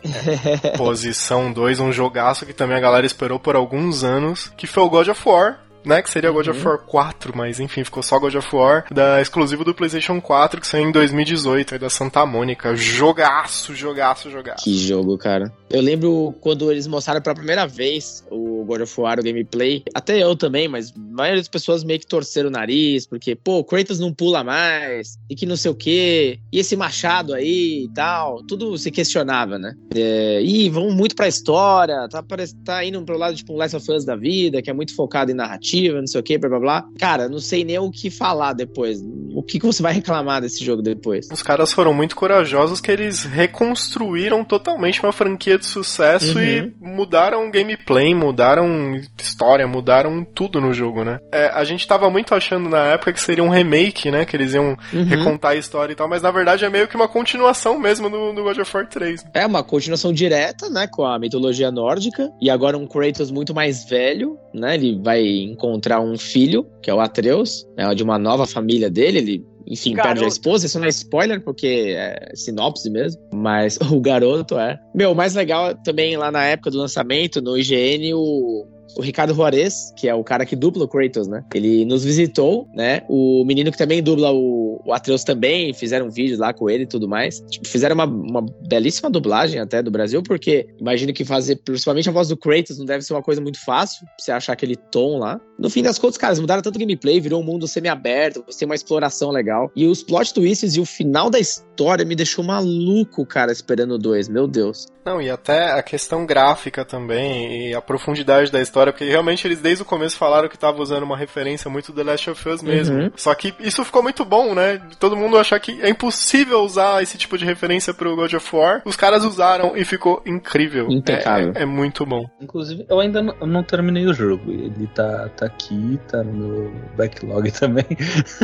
[0.77, 4.89] Posição 2, um jogaço que também a galera esperou por alguns anos, que foi o
[4.89, 5.59] God of War.
[5.83, 9.21] Né, que seria God of War 4, mas enfim, ficou só God of War, da
[9.21, 12.75] exclusivo do PlayStation 4, que saiu em 2018, aí da Santa Mônica.
[12.75, 14.63] Jogaço, jogaço, jogaço.
[14.63, 15.51] Que jogo, cara.
[15.69, 19.83] Eu lembro quando eles mostraram pela primeira vez o God of War, o gameplay.
[19.93, 23.63] Até eu também, mas maioria das pessoas meio que torceram o nariz, porque, pô, o
[23.63, 27.89] Kratos não pula mais, e que não sei o quê, e esse machado aí e
[27.93, 29.73] tal, tudo se questionava, né?
[29.93, 33.75] É, e vão muito pra história, tá, parece, tá indo pro lado, tipo, um Last
[33.75, 36.49] of Us da vida, que é muito focado em narrativa, não sei o quê, blá
[36.49, 36.85] blá blá.
[36.99, 38.99] Cara, não sei nem o que falar depois.
[39.33, 41.27] O que, que você vai reclamar desse jogo depois?
[41.31, 43.23] Os caras foram muito corajosos que eles
[43.71, 46.43] reconstruíram totalmente uma franquia de sucesso Uhum.
[46.43, 51.19] e mudaram gameplay, mudaram história, mudaram tudo no jogo, né?
[51.31, 54.25] É, a gente tava muito achando na época que seria um remake, né?
[54.25, 55.03] Que eles iam Uhum.
[55.03, 58.33] recontar a história e tal, mas na verdade é meio que uma continuação mesmo do,
[58.33, 59.23] do God of War 3.
[59.33, 63.85] É uma continuação direta, né, com a mitologia nórdica, e agora um Kratos muito mais
[63.85, 65.23] velho, né, ele vai
[65.61, 69.93] encontrar um filho, que é o Atreus, né, de uma nova família dele, ele, enfim,
[69.93, 70.15] Garoto.
[70.15, 74.79] perde a esposa, isso não é spoiler, porque é sinopse mesmo, mas o garoto é.
[74.95, 78.67] Meu, o mais legal também lá na época do lançamento, no IGN, o...
[78.97, 81.45] O Ricardo Juarez, que é o cara que dubla o Kratos, né?
[81.55, 83.03] Ele nos visitou, né?
[83.07, 86.87] O menino que também dubla o, o Atreus também, fizeram vídeos lá com ele e
[86.87, 87.39] tudo mais.
[87.49, 92.11] Tipo, fizeram uma, uma belíssima dublagem até do Brasil, porque imagino que fazer, principalmente a
[92.11, 95.19] voz do Kratos, não deve ser uma coisa muito fácil, pra você achar aquele tom
[95.19, 95.39] lá.
[95.61, 98.65] No fim das contas, caras, mudaram tanto o gameplay, virou um mundo semi-aberto, você tem
[98.65, 99.71] uma exploração legal.
[99.75, 103.97] E os plot twists e o final da história me deixou maluco, cara, esperando o
[103.97, 104.27] dois.
[104.27, 104.87] Meu Deus.
[105.05, 109.59] Não, e até a questão gráfica também, e a profundidade da história, porque realmente eles
[109.59, 112.97] desde o começo falaram que tava usando uma referência muito do Last of Us mesmo.
[112.97, 113.11] Uhum.
[113.15, 114.79] Só que isso ficou muito bom, né?
[114.99, 118.81] Todo mundo achar que é impossível usar esse tipo de referência pro God of War.
[118.85, 120.87] Os caras usaram e ficou incrível.
[120.89, 121.53] Impecável.
[121.55, 122.23] É, é muito bom.
[122.39, 124.51] Inclusive, eu ainda não, não terminei o jogo.
[124.51, 127.85] Ele tá, tá aqui, tá no meu backlog também.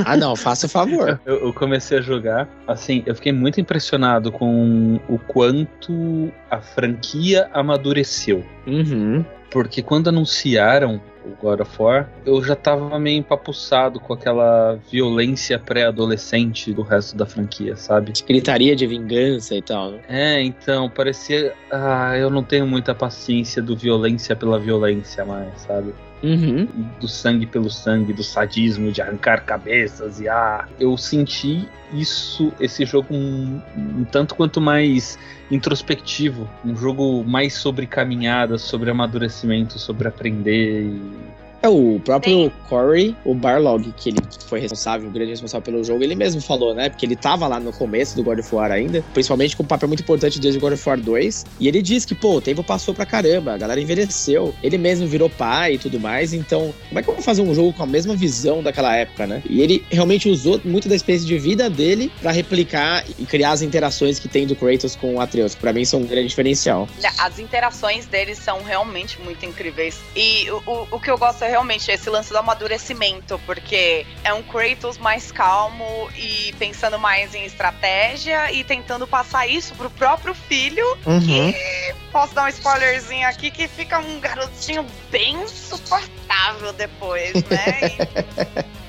[0.06, 1.20] Ah, não, faça o favor.
[1.26, 7.50] Eu, eu comecei a jogar, assim, eu fiquei muito impressionado com o quanto a franquia
[7.54, 8.44] amadureceu.
[8.66, 9.26] Uhum.
[9.50, 15.60] Porque quando anunciaram o God of War, eu já tava meio empapuçado com aquela violência
[15.60, 18.14] pré-adolescente do resto da franquia, sabe?
[18.26, 20.00] Gritaria de vingança e tal, né?
[20.08, 21.54] É, então, parecia.
[21.72, 25.94] Ah, eu não tenho muita paciência do violência pela violência mais, sabe?
[26.24, 26.68] Uhum.
[27.00, 32.86] do sangue pelo sangue, do sadismo de arrancar cabeças e ah, eu senti isso, esse
[32.86, 35.18] jogo um, um tanto quanto mais
[35.50, 41.02] introspectivo, um jogo mais sobre caminhada, sobre amadurecimento, sobre aprender e
[41.62, 46.04] É, o próprio Corey, o Barlog, que ele foi responsável, o grande responsável pelo jogo,
[46.04, 46.90] ele mesmo falou, né?
[46.90, 49.88] Porque ele tava lá no começo do God of War ainda, principalmente com um papel
[49.88, 51.46] muito importante desde o God of War 2.
[51.60, 54.54] E ele disse que, pô, o tempo passou pra caramba, a galera envelheceu.
[54.62, 57.54] Ele mesmo virou pai e tudo mais, então, como é que eu vou fazer um
[57.54, 59.42] jogo com a mesma visão daquela época, né?
[59.50, 63.62] E ele realmente usou muito da experiência de vida dele pra replicar e criar as
[63.62, 66.88] interações que tem do Kratos com o Atreus, que pra mim são um grande diferencial.
[67.20, 70.00] As interações deles são realmente muito incríveis.
[70.16, 74.34] E o, o, o que eu gosto é realmente esse lance do amadurecimento, porque é
[74.34, 80.34] um Kratos mais calmo e pensando mais em estratégia e tentando passar isso pro próprio
[80.34, 80.86] filho.
[81.06, 81.54] Uhum.
[82.12, 87.98] Posso dar um spoilerzinho aqui que fica um garotinho bem insuportável depois, né?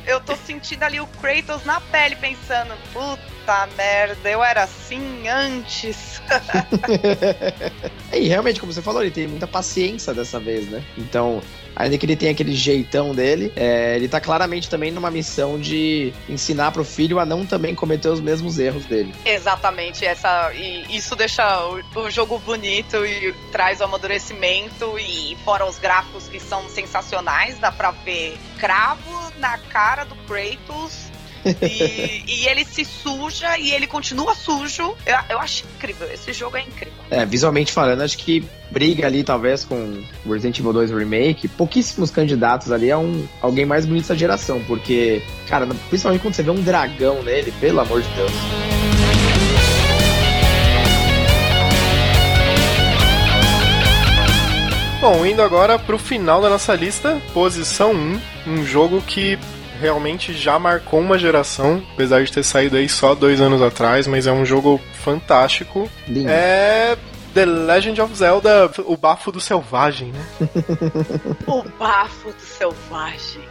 [0.07, 6.23] Eu tô sentindo ali o Kratos na pele pensando, puta merda, eu era assim antes.
[8.11, 10.83] E realmente, como você falou, ele tem muita paciência dessa vez, né?
[10.97, 11.43] Então,
[11.75, 16.13] ainda que ele tenha aquele jeitão dele, é, ele tá claramente também numa missão de
[16.29, 19.15] ensinar pro filho a não também cometer os mesmos erros dele.
[19.25, 20.53] Exatamente, essa
[20.89, 26.41] isso deixa o, o jogo bonito e traz o amadurecimento e fora os gráficos que
[26.41, 31.18] são sensacionais, dá pra ver cravo na cara do Kratos.
[31.63, 34.95] E, e ele se suja e ele continua sujo.
[35.07, 36.11] Eu, eu acho incrível.
[36.13, 36.95] Esse jogo é incrível.
[37.11, 41.49] É, visualmente falando, acho que briga ali talvez com o Resident Evil 2 Remake.
[41.49, 46.43] Pouquíssimos candidatos ali a um alguém mais bonito dessa geração, porque, cara, principalmente quando você
[46.43, 48.33] vê um dragão nele, pelo amor de Deus.
[55.01, 59.39] Bom, indo agora pro final da nossa lista, posição 1, um jogo que
[59.81, 64.27] realmente já marcou uma geração, apesar de ter saído aí só dois anos atrás, mas
[64.27, 65.89] é um jogo fantástico.
[66.07, 66.29] Lindo.
[66.29, 66.97] É
[67.35, 70.27] The Legend of Zelda, o bafo do selvagem, né?
[71.47, 73.43] O bafo do selvagem.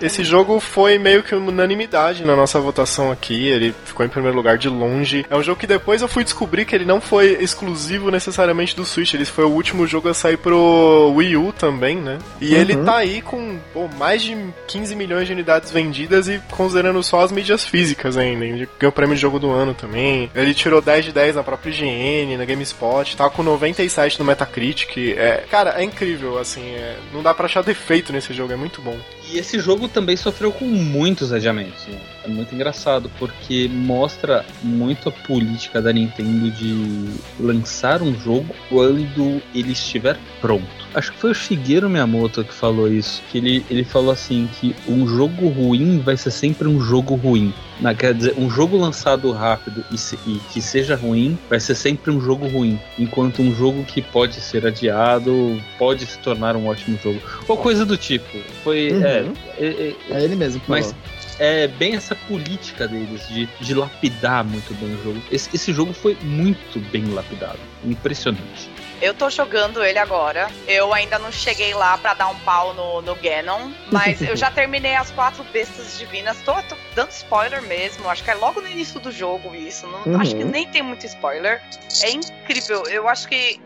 [0.00, 3.48] Esse jogo foi meio que unanimidade na nossa votação aqui.
[3.48, 5.24] Ele ficou em primeiro lugar de longe.
[5.30, 8.84] É um jogo que depois eu fui descobrir que ele não foi exclusivo necessariamente do
[8.84, 9.14] Switch.
[9.14, 12.18] Ele foi o último jogo a sair pro Wii U também, né?
[12.40, 12.60] E Uhum.
[12.60, 14.36] ele tá aí com pô, mais de
[14.66, 18.44] 15 milhões de unidades vendidas e considerando só as mídias físicas ainda.
[18.44, 20.30] Ele ganhou o prêmio de jogo do ano também.
[20.34, 23.16] Ele tirou 10 de 10 na própria IGN, na GameSpot.
[23.16, 24.96] Tá com 97 no Metacritic.
[25.16, 26.74] É, cara, é incrível, assim.
[26.74, 28.96] é- não dá pra achar defeito nesse jogo, é muito bom.
[29.30, 31.86] E esse jogo também sofreu com muitos adiamentos.
[31.86, 31.98] Né?
[32.26, 37.08] É muito engraçado, porque mostra muito a política da Nintendo de
[37.38, 40.66] lançar um jogo quando ele estiver pronto.
[40.92, 43.22] Acho que foi o Shigeru Miyamoto que falou isso.
[43.30, 47.54] Que ele, ele falou assim: que um jogo ruim vai ser sempre um jogo ruim.
[47.80, 51.76] Na, quer dizer, um jogo lançado rápido e, se, e, que seja ruim vai ser
[51.76, 52.80] sempre um jogo ruim.
[52.98, 57.20] Enquanto um jogo que pode ser adiado pode se tornar um ótimo jogo.
[57.46, 58.38] Ou coisa do tipo.
[58.64, 58.90] Foi.
[58.90, 59.04] Uhum.
[59.04, 61.15] É, é, é, É ele mesmo que Mas falou.
[61.38, 65.22] É bem essa política deles de, de lapidar muito bem o jogo.
[65.30, 67.58] Esse, esse jogo foi muito bem lapidado.
[67.84, 68.70] Impressionante.
[69.00, 70.48] Eu tô jogando ele agora.
[70.66, 73.70] Eu ainda não cheguei lá pra dar um pau no, no Ganon.
[73.92, 76.38] Mas eu já terminei as quatro bestas divinas.
[76.44, 78.08] Tô, tô dando spoiler mesmo.
[78.08, 79.86] Acho que é logo no início do jogo isso.
[79.86, 80.20] Não, Uhum.
[80.20, 81.60] Acho que nem tem muito spoiler.
[82.02, 82.84] É incrível.
[82.84, 83.60] Eu acho que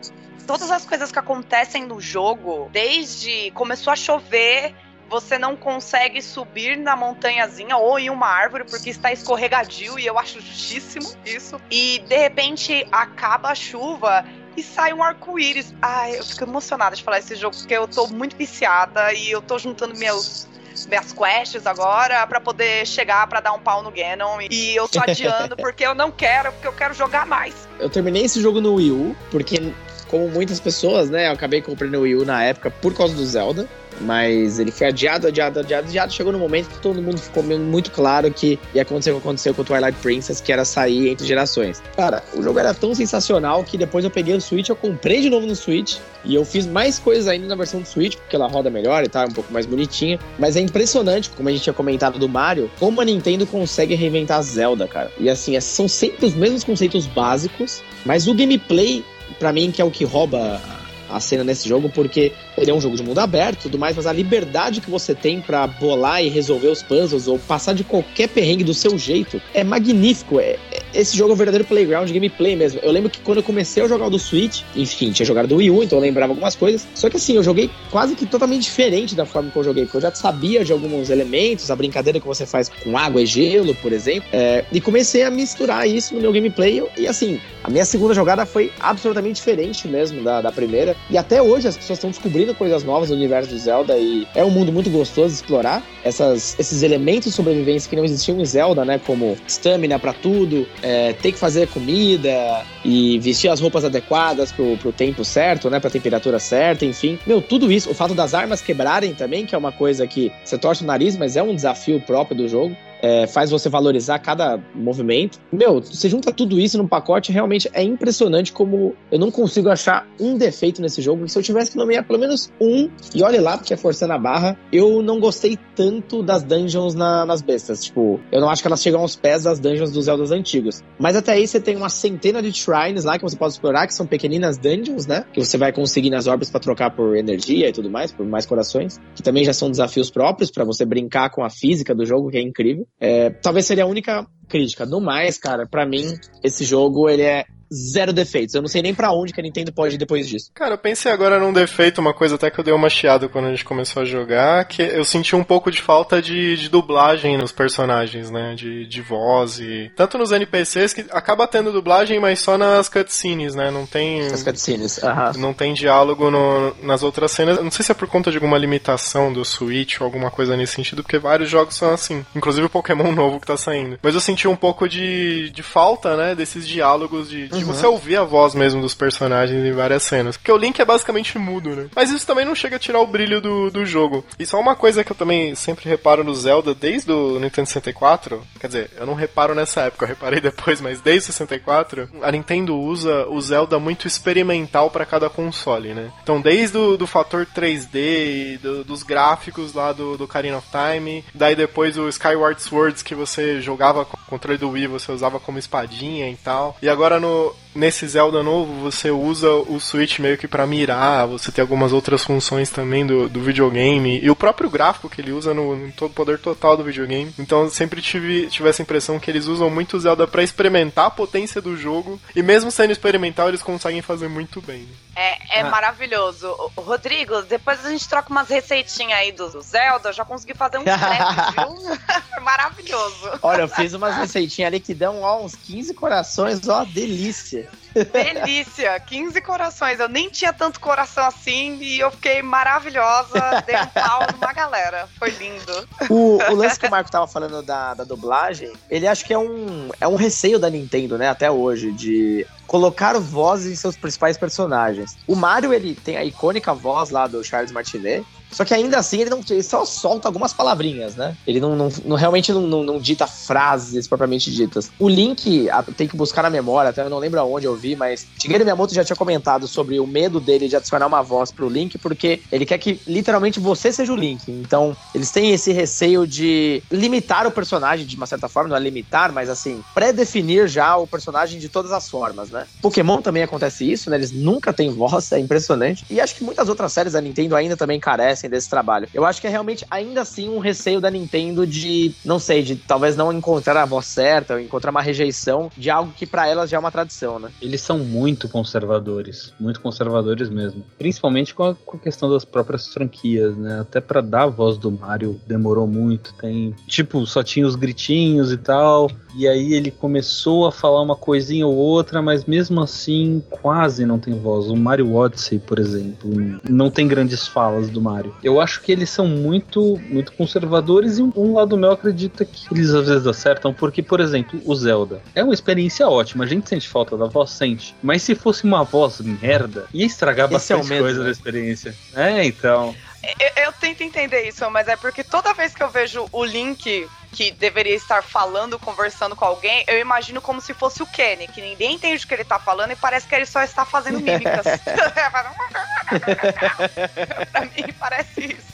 [0.47, 4.73] todas as coisas que acontecem no jogo, desde começou a chover.
[5.11, 10.17] Você não consegue subir na montanhazinha ou em uma árvore porque está escorregadio e eu
[10.17, 11.59] acho justíssimo isso.
[11.69, 14.23] E de repente acaba a chuva
[14.55, 15.73] e sai um arco-íris.
[15.81, 19.41] Ai, eu fico emocionada de falar esse jogo, porque eu tô muito viciada e eu
[19.41, 20.49] tô juntando meus.
[20.87, 24.39] Minhas quests agora pra poder chegar pra dar um pau no Ganon.
[24.49, 27.67] E eu tô adiando porque eu não quero, porque eu quero jogar mais.
[27.77, 29.73] Eu terminei esse jogo no Wii U, porque,
[30.07, 33.25] como muitas pessoas, né, eu acabei comprando o Wii U na época por causa do
[33.25, 33.67] Zelda.
[34.03, 36.13] Mas ele foi adiado, adiado, adiado, adiado.
[36.13, 39.53] Chegou no momento que todo mundo ficou muito claro que ia acontecer o que aconteceu
[39.53, 41.81] com o Twilight Princess, que era sair entre gerações.
[41.95, 45.29] Cara, o jogo era tão sensacional que depois eu peguei o Switch, eu comprei de
[45.29, 45.97] novo no Switch.
[46.23, 49.09] E eu fiz mais coisas ainda na versão do Switch, porque ela roda melhor e
[49.11, 50.19] é um pouco mais bonitinha.
[50.37, 54.41] Mas é impressionante, como a gente tinha comentado do Mario, como a Nintendo consegue reinventar
[54.43, 55.11] Zelda, cara.
[55.19, 59.03] E assim, é- são sempre os mesmos conceitos básicos, mas o gameplay,
[59.39, 60.61] pra mim, que é o que rouba
[61.09, 64.05] a cena nesse jogo, porque ele é um jogo de mundo aberto tudo mais, mas
[64.05, 68.27] a liberdade que você tem pra bolar e resolver os puzzles ou passar de qualquer
[68.29, 70.39] perrengue do seu jeito é magnífico.
[70.39, 72.79] É, é- esse jogo é um verdadeiro playground gameplay mesmo.
[72.83, 75.55] Eu lembro que quando eu comecei a jogar o do Switch, enfim, tinha jogado do
[75.55, 76.85] Wii U, então eu lembrava algumas coisas.
[76.93, 79.97] Só que assim, eu joguei quase que totalmente diferente da forma que eu joguei, porque
[79.97, 83.73] eu já sabia de alguns elementos, a brincadeira que você faz com água e gelo,
[83.75, 86.83] por exemplo, é, e comecei a misturar isso no meu gameplay.
[86.97, 90.95] E assim, a minha segunda jogada foi absolutamente diferente mesmo da, da primeira.
[91.09, 94.43] E até hoje as pessoas estão descobrindo coisas novas no universo de Zelda e é
[94.43, 95.83] um mundo muito gostoso de explorar.
[96.03, 98.99] Essas, esses elementos de sobrevivência que não existiam em Zelda, né?
[99.05, 104.77] Como stamina pra tudo, é, ter que fazer comida e vestir as roupas adequadas pro,
[104.77, 105.79] pro tempo certo, né?
[105.79, 107.19] Pra temperatura certa, enfim.
[107.25, 107.91] Meu, tudo isso.
[107.91, 111.17] O fato das armas quebrarem também, que é uma coisa que você torce o nariz,
[111.17, 115.39] mas é um desafio próprio do jogo é, faz você valorizar cada movimento.
[115.51, 120.07] Meu, você junta tudo isso num pacote, realmente é impressionante como eu não consigo achar
[120.19, 121.27] um defeito nesse jogo.
[121.27, 124.17] Se eu tivesse que nomear pelo menos um, e olhe lá, porque é forçando a
[124.17, 127.83] barra, eu não gostei tanto das dungeons na- nas bestas.
[127.83, 130.81] Tipo, eu não acho que elas chegam aos pés das dungeons dos Zeldas antigos.
[130.99, 133.93] Mas até aí você tem uma centena de shrines lá que você pode explorar, que
[133.93, 135.25] são pequeninas dungeons, né?
[135.33, 138.45] Que você vai conseguir nas orbes pra trocar por energia e tudo mais, por mais
[138.45, 138.99] corações.
[139.15, 142.37] Que também já são desafios próprios pra você brincar com a física do jogo, que
[142.37, 142.87] é incrível.
[142.99, 144.85] É, talvez seria a única crítica.
[144.85, 148.55] No mais, cara, pra mim, esse jogo ele é zero defeitos.
[148.55, 150.51] Eu não sei nem pra onde que a Nintendo pode ir depois disso.
[150.53, 153.45] Cara, eu pensei agora num defeito, uma coisa até que eu dei uma chiada quando
[153.45, 157.37] a gente começou a jogar, que eu senti um pouco de falta de, de dublagem
[157.37, 158.53] nos personagens, né?
[158.55, 159.91] De, de voz e.
[159.95, 163.71] Tanto nos NPCs que acaba tendo dublagem, mas só nas cutscenes, né?
[163.71, 164.21] Não tem.
[164.27, 165.01] As cutscenes.
[165.03, 165.31] Aham.
[165.37, 167.57] Não tem diálogo no- nas outras cenas.
[167.57, 170.57] Eu Não sei se é por conta de alguma limitação do Switch ou alguma coisa
[170.57, 172.25] nesse sentido, porque vários jogos são assim.
[172.35, 173.97] Inclusive o Pokémon novo que tá saindo.
[174.01, 178.17] Mas eu senti um pouco de, de falta, né, desses diálogos, de, de você ouvir
[178.17, 180.37] a voz mesmo dos personagens em várias cenas.
[180.37, 181.87] Porque o Link é basicamente mudo, né?
[181.95, 184.23] Mas isso também não chega a tirar o brilho do, do jogo.
[184.39, 188.41] E só uma coisa que eu também sempre reparo no Zelda, desde o Nintendo 64,
[188.59, 192.31] quer dizer, eu não reparo nessa época, eu reparei depois, mas desde o 64, a
[192.31, 196.11] Nintendo usa o Zelda muito experimental pra cada console, né?
[196.23, 200.67] Então, desde o do fator 3D, e do- dos gráficos lá do, do Ocarina of
[200.71, 205.11] Time, daí depois o Skyward Swords que você jogava com o controle do Wii, você
[205.11, 206.77] usava como espadinha e tal.
[206.81, 207.70] E agora no out.
[207.73, 212.23] Nesse Zelda novo você usa o Switch meio que pra mirar, você tem algumas outras
[212.23, 216.13] funções também do, do videogame e o próprio gráfico que ele usa no, no todo
[216.13, 217.33] poder total do videogame.
[217.39, 221.05] Então eu sempre tive, tive essa impressão que eles usam muito o Zelda pra experimentar
[221.07, 224.79] a potência do jogo e mesmo sendo experimental eles conseguem fazer muito bem.
[224.81, 224.87] né?
[225.15, 225.69] É, É Ah.
[225.69, 226.47] maravilhoso.
[226.77, 230.09] Rodrigo, depois a gente troca umas receitinhas aí do do Zelda.
[230.09, 231.97] Eu já consegui fazer um crepe, viu?
[232.29, 233.29] Foi maravilhoso.
[233.41, 237.60] Olha, eu fiz umas receitinhas ali que dão ó, uns 15 corações, ó, delícia.
[237.93, 238.99] Delícia.
[238.99, 239.99] 15 corações.
[239.99, 243.63] Eu nem tinha tanto coração assim e eu fiquei maravilhosa.
[243.65, 245.07] Dei um pau numa galera.
[245.19, 245.87] Foi lindo.
[246.09, 249.37] O, o lance que o Marco tava falando da, da dublagem, ele acho que é
[249.37, 254.37] um, é um receio da Nintendo, né, até hoje, de colocar vozes em seus principais
[254.37, 255.17] personagens.
[255.27, 259.21] O Mario, ele tem a icônica voz lá do Charles Martinet, só que ainda assim
[259.21, 261.35] ele, não, ele só solta algumas palavrinhas, né?
[261.47, 264.89] Ele não, não, não- realmente não, não, não dita frases propriamente ditas.
[264.99, 267.95] O Link, a- tem que buscar na memória, até eu não lembro aonde eu vi,
[267.95, 271.69] mas Shigeru Miyamoto já tinha comentado sobre o medo dele de adicionar uma voz pro
[271.69, 274.43] Link, porque ele quer que literalmente você seja o Link.
[274.47, 278.79] Então, eles têm esse receio de limitar o personagem de uma certa forma, não é
[278.79, 282.65] limitar, mas assim, pré-definir já o personagem de todas as formas, né?
[282.81, 284.17] Pokémon também acontece isso, né?
[284.17, 286.03] Eles nunca têm voz, é impressionante.
[286.09, 289.07] E acho que muitas outras séries da Nintendo ainda também carecem desse trabalho.
[289.13, 292.75] Eu acho que é realmente ainda assim um receio da Nintendo de, não sei, de
[292.75, 296.69] talvez não encontrar a voz certa, ou encontrar uma rejeição de algo que pra elas
[296.69, 297.51] já é uma tradição, né?
[297.61, 300.83] Eles são muito conservadores, muito conservadores mesmo.
[300.97, 303.79] Principalmente com a, com a questão das próprias franquias, né?
[303.81, 306.33] Até pra dar a voz do Mario demorou muito.
[306.35, 309.09] Tem, tipo, só tinha os gritinhos e tal.
[309.35, 314.19] E aí ele começou a falar uma coisinha ou outra, mas mesmo assim quase não
[314.19, 314.67] tem voz.
[314.67, 316.29] O Mario Odyssey, por exemplo,
[316.69, 318.30] não tem grandes falas do Mario.
[318.43, 322.93] Eu acho que eles são muito, muito conservadores e um, lado meu acredita que eles
[322.93, 326.43] às vezes acertam, porque, por exemplo, o Zelda é uma experiência ótima.
[326.43, 327.95] A gente sente falta da voz, sente.
[328.01, 331.25] Mas se fosse uma voz merda, ia estragar Esse é o bastante medo, coisa né?
[331.25, 331.95] da experiência.
[332.15, 332.95] É, então.
[333.39, 337.07] Eu, eu tento entender isso, mas é porque toda vez que eu vejo o Link
[337.31, 341.61] que deveria estar falando, conversando com alguém, eu imagino como se fosse o Kenny, que
[341.61, 344.65] ninguém entende o que ele tá falando e parece que ele só está fazendo mímicas.
[347.51, 348.71] pra mim parece isso.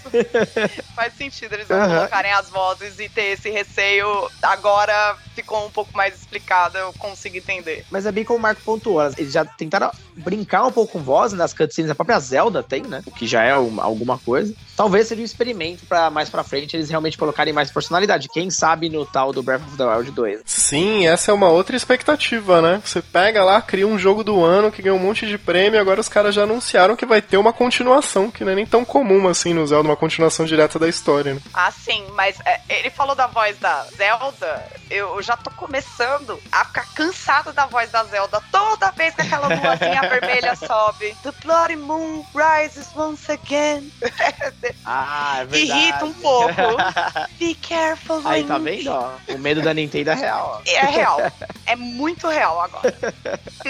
[0.95, 1.95] Faz sentido eles não Aham.
[1.97, 4.29] colocarem as vozes e ter esse receio.
[4.41, 7.85] Agora ficou um pouco mais explicado, eu consigo entender.
[7.91, 11.31] Mas é bem como o Marco pontuou, eles já tentaram brincar um pouco com voz
[11.33, 13.03] nas cutscenes, a própria Zelda tem, né?
[13.05, 14.53] O que já é uma- alguma coisa.
[14.75, 18.29] Talvez seja um experimento para mais pra frente eles realmente colocarem mais personalidade.
[18.29, 20.41] Quem sabe no tal do Breath of the Wild 2.
[20.45, 22.81] Sim, essa é uma outra expectativa, né?
[22.83, 25.99] Você pega lá, cria um jogo do ano que ganhou um monte de prêmio, agora
[26.01, 29.27] os caras já anunciaram que vai ter uma continuação, que não é nem tão comum
[29.27, 31.41] assim no Zelda, uma continuação direta da história, né?
[31.53, 34.65] Ah, sim, mas é, ele falou da voz da Zelda.
[34.89, 38.41] Eu já tô começando a ficar cansada da voz da Zelda.
[38.51, 41.15] Toda vez que aquela luazinha vermelha sobe.
[41.23, 43.91] The bloody moon rises once again.
[44.89, 45.81] Ah, é verdade.
[45.81, 46.53] Irrita um pouco.
[47.37, 49.11] Be careful, Aí tá vendo, ó?
[49.27, 50.69] O medo da Nintendo é real, ó.
[50.69, 51.31] É real.
[51.65, 52.93] É muito real agora.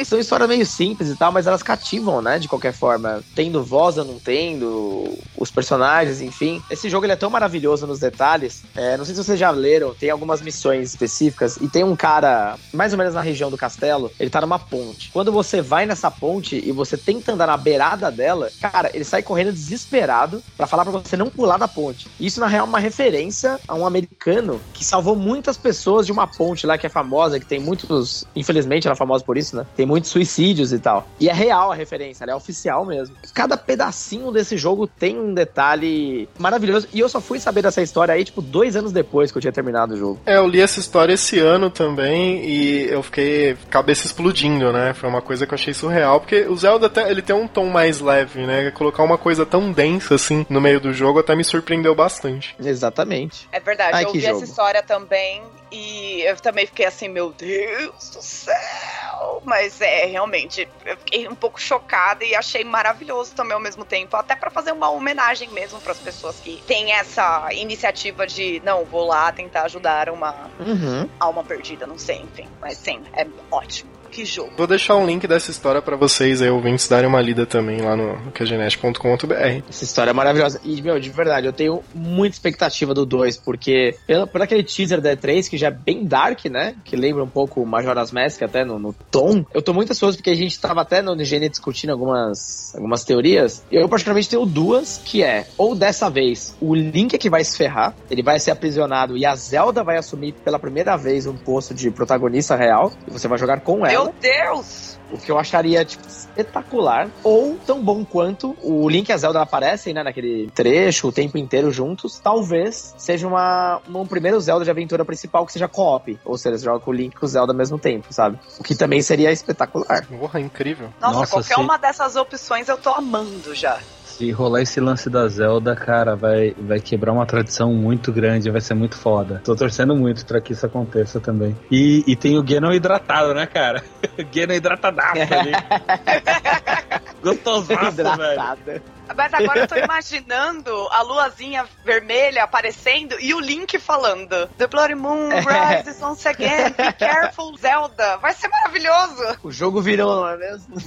[0.06, 2.38] São histórias meio simples e tal, mas elas cativam, né?
[2.38, 3.24] De qualquer forma.
[3.48, 6.62] Tendo voz ou não tendo, os personagens, enfim.
[6.70, 8.62] Esse jogo ele é tão maravilhoso nos detalhes.
[8.76, 11.56] É, não sei se vocês já leram, tem algumas missões específicas.
[11.56, 15.10] E tem um cara, mais ou menos na região do castelo, ele tá numa ponte.
[15.14, 19.24] Quando você vai nessa ponte e você tenta andar na beirada dela, cara, ele sai
[19.24, 22.10] correndo desesperado pra falar pra você não pular da ponte.
[22.20, 26.28] Isso, na real, é uma referência a um americano que salvou muitas pessoas de uma
[26.28, 28.26] ponte lá que é famosa, que tem muitos.
[28.36, 29.66] Infelizmente, ela é famosa por isso, né?
[29.74, 31.08] Tem muitos suicídios e tal.
[31.18, 33.16] E é real a referência, ela é oficial mesmo.
[33.34, 36.88] Cada pedacinho desse jogo tem um detalhe maravilhoso.
[36.94, 39.52] E eu só fui saber dessa história aí, tipo, dois anos depois que eu tinha
[39.52, 40.20] terminado o jogo.
[40.26, 44.94] É, eu li essa história esse ano também e eu fiquei cabeça explodindo, né?
[44.94, 47.66] Foi uma coisa que eu achei surreal, porque o Zelda até, ele tem um tom
[47.66, 48.72] mais leve, né?
[48.72, 52.56] Colocar uma coisa tão densa assim no meio do jogo até me surpreendeu bastante.
[52.60, 53.48] Exatamente.
[53.52, 54.26] É verdade, Ai, eu jogo.
[54.26, 55.42] essa história também
[55.72, 59.42] e eu também fiquei assim, meu Deus do céu.
[59.44, 64.16] Mas é, realmente, eu fiquei um pouco chocada e achei maravilhoso também ao mesmo tempo,
[64.16, 69.06] até pra fazer uma homenagem mesmo pras pessoas que têm essa iniciativa de, não, vou
[69.08, 71.10] lá tentar ajudar uma Uhum.
[71.20, 72.48] alma perdida, não sei, enfim.
[72.62, 73.92] Mas sim, é ótimo.
[74.12, 74.52] Que jogo.
[74.58, 77.96] Vou deixar um link dessa história pra vocês aí, ouvintes, darem uma lida também lá
[77.96, 79.64] no QGNet.com.br.
[79.70, 80.60] Essa história é maravilhosa.
[80.64, 85.02] E, meu, de verdade, eu tenho muita expectativa do 2, porque pela, por aquele teaser
[85.02, 86.76] da E3, que já é bem dark, né?
[86.84, 89.46] Que lembra um pouco o Majora's Mask, até no, no tom.
[89.54, 93.64] Eu tô muito ansioso, porque a gente tava até no IGN discutindo algumas, algumas teorias.
[93.72, 97.44] E eu, particularmente, tenho duas, que é, ou dessa vez, o Link é que vai
[97.44, 101.36] se ferrar, ele vai ser aprisionado e a Zelda vai assumir pela primeira vez um
[101.36, 103.97] posto de protagonista real, e você vai jogar com ela.
[104.04, 104.98] Meu Deus!
[105.12, 107.10] O que eu acharia, tipo, espetacular.
[107.24, 111.38] Ou tão bom quanto o Link e a Zelda aparecem, né, naquele trecho, o tempo
[111.38, 112.20] inteiro juntos.
[112.20, 116.20] Talvez seja uma, um primeiro Zelda de aventura principal que seja co-op.
[116.26, 118.38] Ou seja, você joga com o Link e com o Zelda ao mesmo tempo, sabe?
[118.60, 120.06] O que também seria espetacular.
[120.08, 120.90] Porra, incrível.
[121.00, 121.62] Nossa, Nossa, qualquer sim.
[121.62, 123.80] uma dessas opções eu tô amando já.
[124.18, 128.60] Se rolar esse lance da Zelda, cara, vai, vai quebrar uma tradição muito grande, vai
[128.60, 129.44] ser muito foda.
[129.46, 131.56] Tô torcendo muito pra que isso aconteça também.
[131.70, 133.84] E, e tem o Ganon hidratado, né, cara?
[134.34, 135.52] Ganon hidratadaço ali.
[137.22, 138.82] Gostosaço, velho.
[139.16, 144.96] Mas agora eu tô imaginando a luazinha vermelha aparecendo e o Link falando: The Bloody
[144.96, 148.18] Moon rises once again, be careful, Zelda.
[148.18, 149.38] Vai ser maravilhoso!
[149.44, 150.76] O jogo virou, não é mesmo?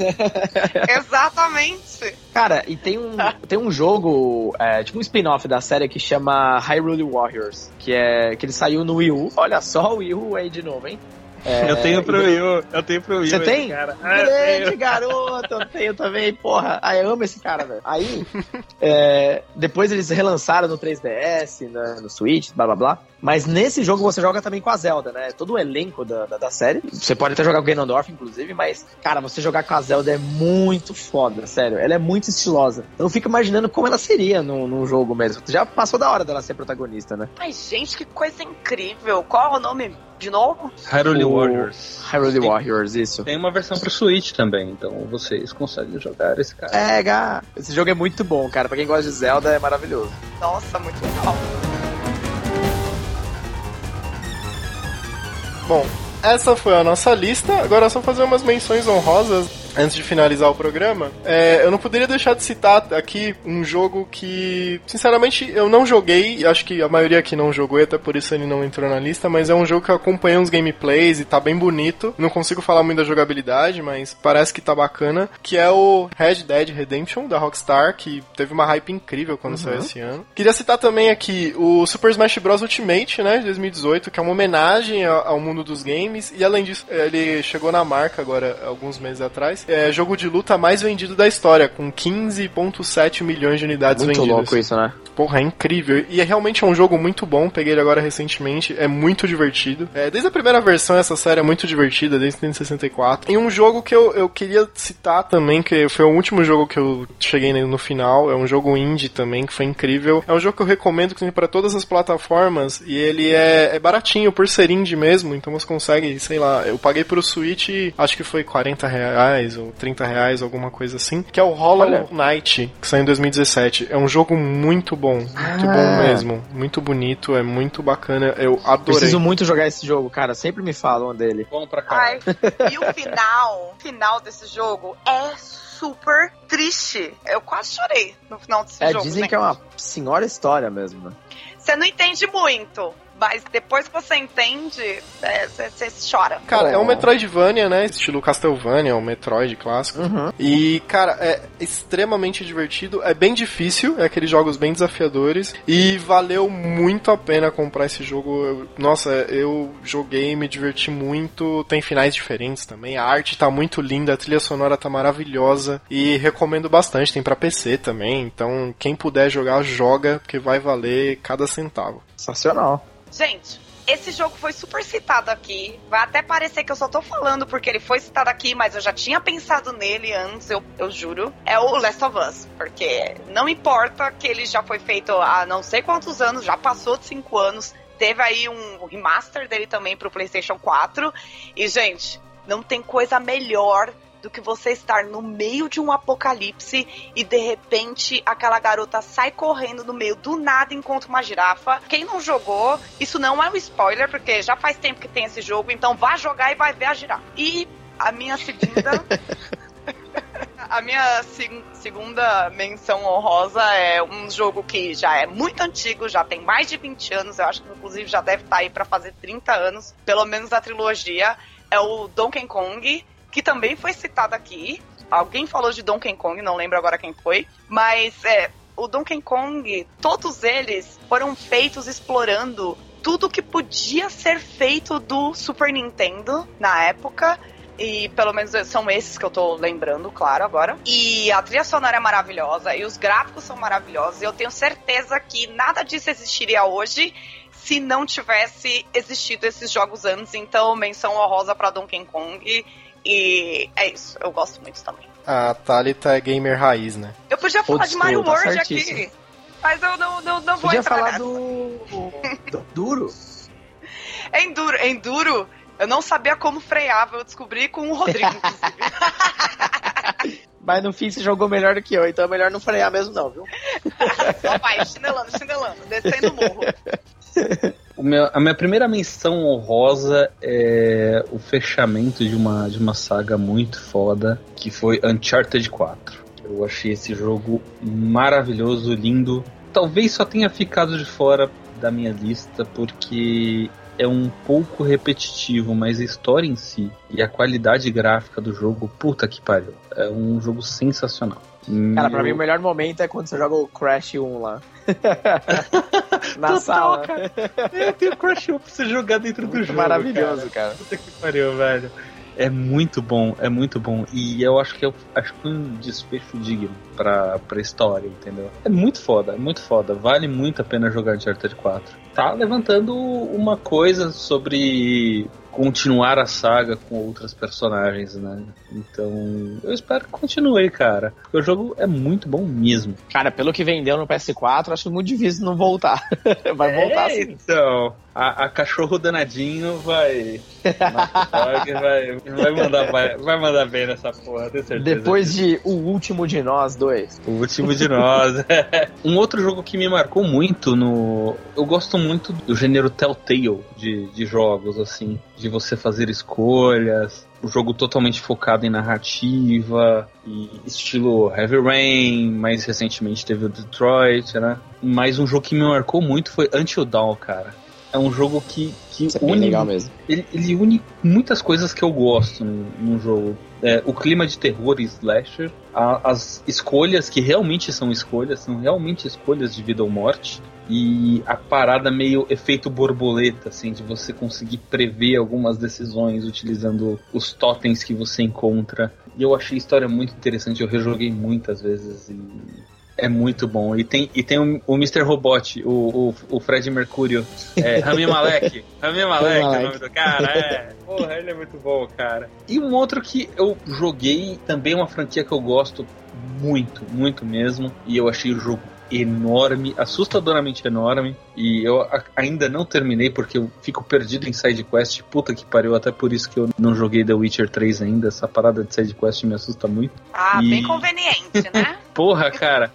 [0.88, 2.14] Exatamente!
[2.32, 3.16] Cara, e tem um,
[3.48, 8.36] tem um jogo, é, tipo um spin-off da série que chama Hyrule Warriors, que é
[8.36, 9.32] que ele saiu no Wii U.
[9.36, 10.98] Olha só o Wii U aí de novo, hein?
[11.44, 13.30] É, eu tenho pro Wii U, eu tenho pro Wii U.
[13.30, 13.68] Você tem?
[13.68, 13.96] Cara.
[14.02, 14.78] Ah, Grande tenho.
[14.78, 16.78] garoto, eu tenho também, porra.
[16.82, 17.80] Ah, eu amo esse cara, velho.
[17.84, 18.26] Aí,
[18.80, 22.98] é, depois eles relançaram no 3DS, né, no Switch, blá blá blá.
[23.20, 25.30] Mas nesse jogo você joga também com a Zelda, né?
[25.32, 26.80] Todo o elenco da, da, da série.
[26.90, 30.12] Você pode até jogar com o Ganondorf, inclusive, mas, cara, você jogar com a Zelda
[30.12, 31.78] é muito foda, sério.
[31.78, 32.84] Ela é muito estilosa.
[32.94, 35.42] Então eu fico imaginando como ela seria no, no jogo mesmo.
[35.46, 37.28] Já passou da hora dela ser protagonista, né?
[37.38, 39.22] Ai, gente, que coisa incrível!
[39.22, 40.70] Qual é o nome de novo?
[40.86, 41.98] Hyrule O- Warriors.
[42.12, 42.46] Hyrule Sim.
[42.48, 43.24] Warriors, isso.
[43.24, 46.76] Tem uma versão pro Switch também, então vocês conseguem jogar esse cara.
[46.76, 47.42] É, Gá.
[47.56, 48.68] Esse jogo é muito bom, cara.
[48.68, 50.12] Pra quem gosta de Zelda, é maravilhoso.
[50.40, 51.34] Nossa, muito legal.
[55.66, 55.86] Bom,
[56.22, 57.52] essa foi a nossa lista.
[57.62, 61.10] Agora é só fazer umas menções honrosas antes de finalizar o programa.
[61.24, 66.38] É, eu não poderia deixar de citar aqui um jogo que, sinceramente, eu não joguei.
[66.38, 68.88] e Acho que a maioria aqui não jogou, e até por isso ele não entrou
[68.88, 69.28] na lista.
[69.28, 72.14] Mas é um jogo que eu acompanhei uns gameplays e tá bem bonito.
[72.18, 75.28] Não consigo falar muito da jogabilidade, mas parece que tá bacana.
[75.42, 79.78] Que é o Red Dead Redemption da Rockstar, que teve uma hype incrível quando saiu
[79.78, 80.26] esse ano.
[80.34, 82.62] Queria citar também aqui o Super Smash Bros.
[82.62, 86.32] Ultimate, né, de 2018, que é uma homenagem ao mundo dos games.
[86.36, 89.59] E além disso, ele chegou na marca agora, alguns meses atrás.
[89.68, 94.36] É jogo de luta mais vendido da história, com 15,7 milhões de unidades Muito vendidas.
[94.38, 94.92] louco isso, né?
[95.14, 96.04] Porra, é incrível.
[96.08, 97.48] E é realmente um jogo muito bom.
[97.48, 98.74] Peguei ele agora recentemente.
[98.78, 99.88] É muito divertido.
[99.94, 103.32] É, desde a primeira versão, essa série é muito divertida, desde o Nintendo 64.
[103.32, 106.78] E um jogo que eu, eu queria citar também, que foi o último jogo que
[106.78, 108.30] eu cheguei no final.
[108.30, 110.24] É um jogo indie também, que foi incrível.
[110.26, 112.82] É um jogo que eu recomendo que tem para todas as plataformas.
[112.86, 115.34] E ele é, é baratinho por ser indie mesmo.
[115.34, 119.72] Então você consegue, sei lá, eu paguei pro Switch, acho que foi 40 reais ou
[119.78, 121.22] 30 reais, alguma coisa assim.
[121.22, 122.08] Que é o Hollow.
[122.10, 123.88] Knight, que saiu em 2017.
[123.90, 125.56] É um jogo muito bom, muito Ah.
[125.56, 126.44] bom mesmo.
[126.52, 128.26] Muito bonito, é muito bacana.
[128.38, 128.84] Eu adorei.
[128.96, 130.34] Preciso muito jogar esse jogo, cara.
[130.34, 131.46] Sempre me falam dele.
[131.50, 131.96] Bom pra cá.
[131.96, 132.20] Ai,
[132.72, 137.12] e o final, o final desse jogo é super triste.
[137.26, 139.02] Eu quase chorei no final desse É, jogo.
[139.04, 139.28] dizem gente.
[139.30, 141.16] que é uma senhora história mesmo, né?
[141.58, 144.82] Você não entende muito, mas depois que você entende,
[145.22, 146.40] é, você, você chora.
[146.46, 146.84] Cara, é um Oh.
[146.86, 147.84] Metroidvania, né?
[147.84, 150.00] Estilo Castlevania, um Metroid clássico.
[150.00, 150.32] Uhum.
[150.38, 153.02] E, cara, é extremamente divertido.
[153.04, 155.54] É bem difícil, é aqueles jogos bem desafiadores.
[155.68, 158.44] E valeu muito a pena comprar esse jogo.
[158.44, 161.64] Eu- nossa, eu joguei, me diverti muito.
[161.64, 162.96] Tem finais diferentes também.
[162.96, 165.80] A arte tá muito linda, a trilha sonora tá maravilhosa.
[165.90, 167.12] E recomendo bastante.
[167.12, 168.22] Tem pra PC também.
[168.22, 172.02] Então, quem puder jogar, joga, porque vai valer cada centavo.
[172.20, 172.84] Sensacional.
[173.10, 175.80] Gente, esse jogo foi super citado aqui.
[175.88, 178.80] Vai até parecer que eu só tô falando porque ele foi citado aqui, mas eu
[178.80, 181.32] já tinha pensado nele antes, eu, eu juro.
[181.46, 182.48] É o Last of Us.
[182.58, 186.98] Porque não importa que ele já foi feito há não sei quantos anos, já passou
[186.98, 187.74] de cinco anos.
[187.98, 191.12] Teve aí um remaster dele também pro PlayStation 4.
[191.56, 193.92] E, gente, não tem coisa melhor
[194.22, 199.30] do que você estar no meio de um apocalipse e de repente aquela garota sai
[199.30, 201.80] correndo no meio do nada e encontra uma girafa.
[201.88, 205.40] Quem não jogou, isso não é um spoiler, porque já faz tempo que tem esse
[205.40, 207.24] jogo, então vá jogar e vai ver a girafa.
[207.36, 207.66] E
[207.98, 209.04] a minha segunda.
[210.68, 216.22] A minha seg- segunda menção honrosa é um jogo que já é muito antigo, já
[216.22, 219.12] tem mais de 20 anos, eu acho que inclusive já deve estar aí para fazer
[219.20, 221.36] 30 anos, pelo menos a trilogia,
[221.70, 224.82] é o Donkey Kong, que também foi citado aqui.
[225.10, 229.86] Alguém falou de Donkey Kong, não lembro agora quem foi, mas é, o Donkey Kong,
[230.00, 237.38] todos eles foram feitos explorando tudo que podia ser feito do Super Nintendo na época.
[237.78, 240.78] E pelo menos são esses que eu tô lembrando, claro, agora.
[240.84, 244.20] E a trilha sonora é maravilhosa, e os gráficos são maravilhosos.
[244.20, 247.14] E eu tenho certeza que nada disso existiria hoje
[247.52, 250.34] se não tivesse existido esses jogos antes.
[250.34, 252.66] Então, menção honrosa pra Donkey Kong,
[253.04, 255.06] é isso, eu gosto muito também.
[255.26, 257.14] A Thalita é gamer raiz, né?
[257.28, 258.98] Eu podia falar de Mario tá World certíssimo.
[258.98, 259.12] aqui,
[259.62, 261.24] mas eu não, não, não vou Podia entrar falar nessa.
[261.24, 263.14] do, do Duro.
[264.32, 265.48] É Enduro, Enduro,
[265.78, 268.60] eu não sabia como freava, eu descobri com o Rodrigo, inclusive.
[270.60, 273.14] Mas no fim você jogou melhor do que eu, então é melhor não frear mesmo
[273.14, 273.44] não, viu?
[274.42, 276.60] Só vai, chinelando, chinelando, descendo o morro.
[277.98, 283.80] Meu- a minha primeira menção honrosa é o fechamento de uma, de uma saga muito
[283.80, 286.24] foda, que foi Uncharted 4.
[286.44, 289.44] Eu achei esse jogo maravilhoso, lindo.
[289.72, 291.50] Talvez só tenha ficado de fora
[291.80, 297.28] da minha lista porque é um pouco repetitivo, mas a história em si e a
[297.28, 299.74] qualidade gráfica do jogo, puta que pariu.
[299.94, 301.42] É um jogo sensacional.
[301.94, 304.60] Cara, pra mim o melhor momento é quando você joga o Crash 1 lá.
[306.38, 306.98] Na Total, sala.
[307.06, 307.32] cara.
[307.72, 309.78] É, tem o Crash 1 pra você jogar dentro do Muito jogo.
[309.78, 310.68] maravilhoso, cara.
[310.68, 310.74] cara.
[310.74, 311.90] Puta que pariu, velho.
[312.36, 314.04] É muito bom, é muito bom.
[314.12, 318.50] E eu acho que eu acho que um desfecho digno pra, pra história, entendeu?
[318.64, 319.92] É muito foda, é muito foda.
[319.94, 321.98] Vale muito a pena jogar Uncharted 4.
[322.14, 328.44] Tá levantando uma coisa sobre continuar a saga com outras personagens, né?
[328.72, 331.12] Então, eu espero que continue, cara.
[331.22, 332.94] Porque o jogo é muito bom mesmo.
[333.12, 336.02] Cara, pelo que vendeu no PS4, acho muito difícil não voltar.
[336.56, 337.32] Vai voltar É, sim.
[337.32, 340.40] Então, a, a cachorro danadinho vai.
[340.62, 344.96] Vai, vai, mandar, vai, vai mandar bem nessa porra, tenho certeza.
[344.96, 347.22] Depois de O Último de Nós 2.
[347.26, 348.44] O último de nós.
[349.04, 351.36] um outro jogo que me marcou muito no.
[351.56, 355.18] Eu gosto muito do gênero Telltale de, de jogos, assim.
[355.36, 357.26] De você fazer escolhas.
[357.42, 362.30] O jogo totalmente focado em narrativa e estilo Heavy Rain.
[362.32, 364.58] Mais recentemente teve o Detroit, né?
[364.82, 367.54] Mas um jogo que me marcou muito foi Until Dawn, cara.
[367.92, 369.90] É um jogo que, que Isso é une legal mesmo.
[370.08, 373.36] ele, ele une muitas coisas que eu gosto no, no jogo.
[373.62, 378.58] É, o clima de terror e slasher, a- as escolhas que realmente são escolhas, são
[378.60, 384.12] realmente escolhas de vida ou morte, e a parada meio efeito borboleta, assim, de você
[384.12, 388.94] conseguir prever algumas decisões utilizando os totens que você encontra.
[389.18, 392.14] E eu achei a história muito interessante, eu rejoguei muitas vezes e
[393.00, 393.74] é muito bom.
[393.76, 395.02] E tem, e tem o, o Mr.
[395.02, 397.26] Robot, o, o, o Fred Mercúrio,
[397.56, 398.64] é, Rami Malek.
[398.80, 399.64] Rami Malek é o Malek.
[399.64, 400.74] nome do cara, é.
[400.84, 402.28] Porra, ele é muito bom, cara.
[402.48, 405.86] E um outro que eu joguei, também uma franquia que eu gosto
[406.40, 411.86] muito, muito mesmo, e eu achei o jogo enorme, assustadoramente enorme, e eu
[412.16, 416.12] ainda não terminei porque eu fico perdido em side quest, puta que pariu, até por
[416.12, 419.34] isso que eu não joguei The Witcher 3 ainda, essa parada de side quest me
[419.34, 419.92] assusta muito.
[420.12, 421.76] Ah, E- bem conveniente, né?
[421.94, 422.72] Porra, cara.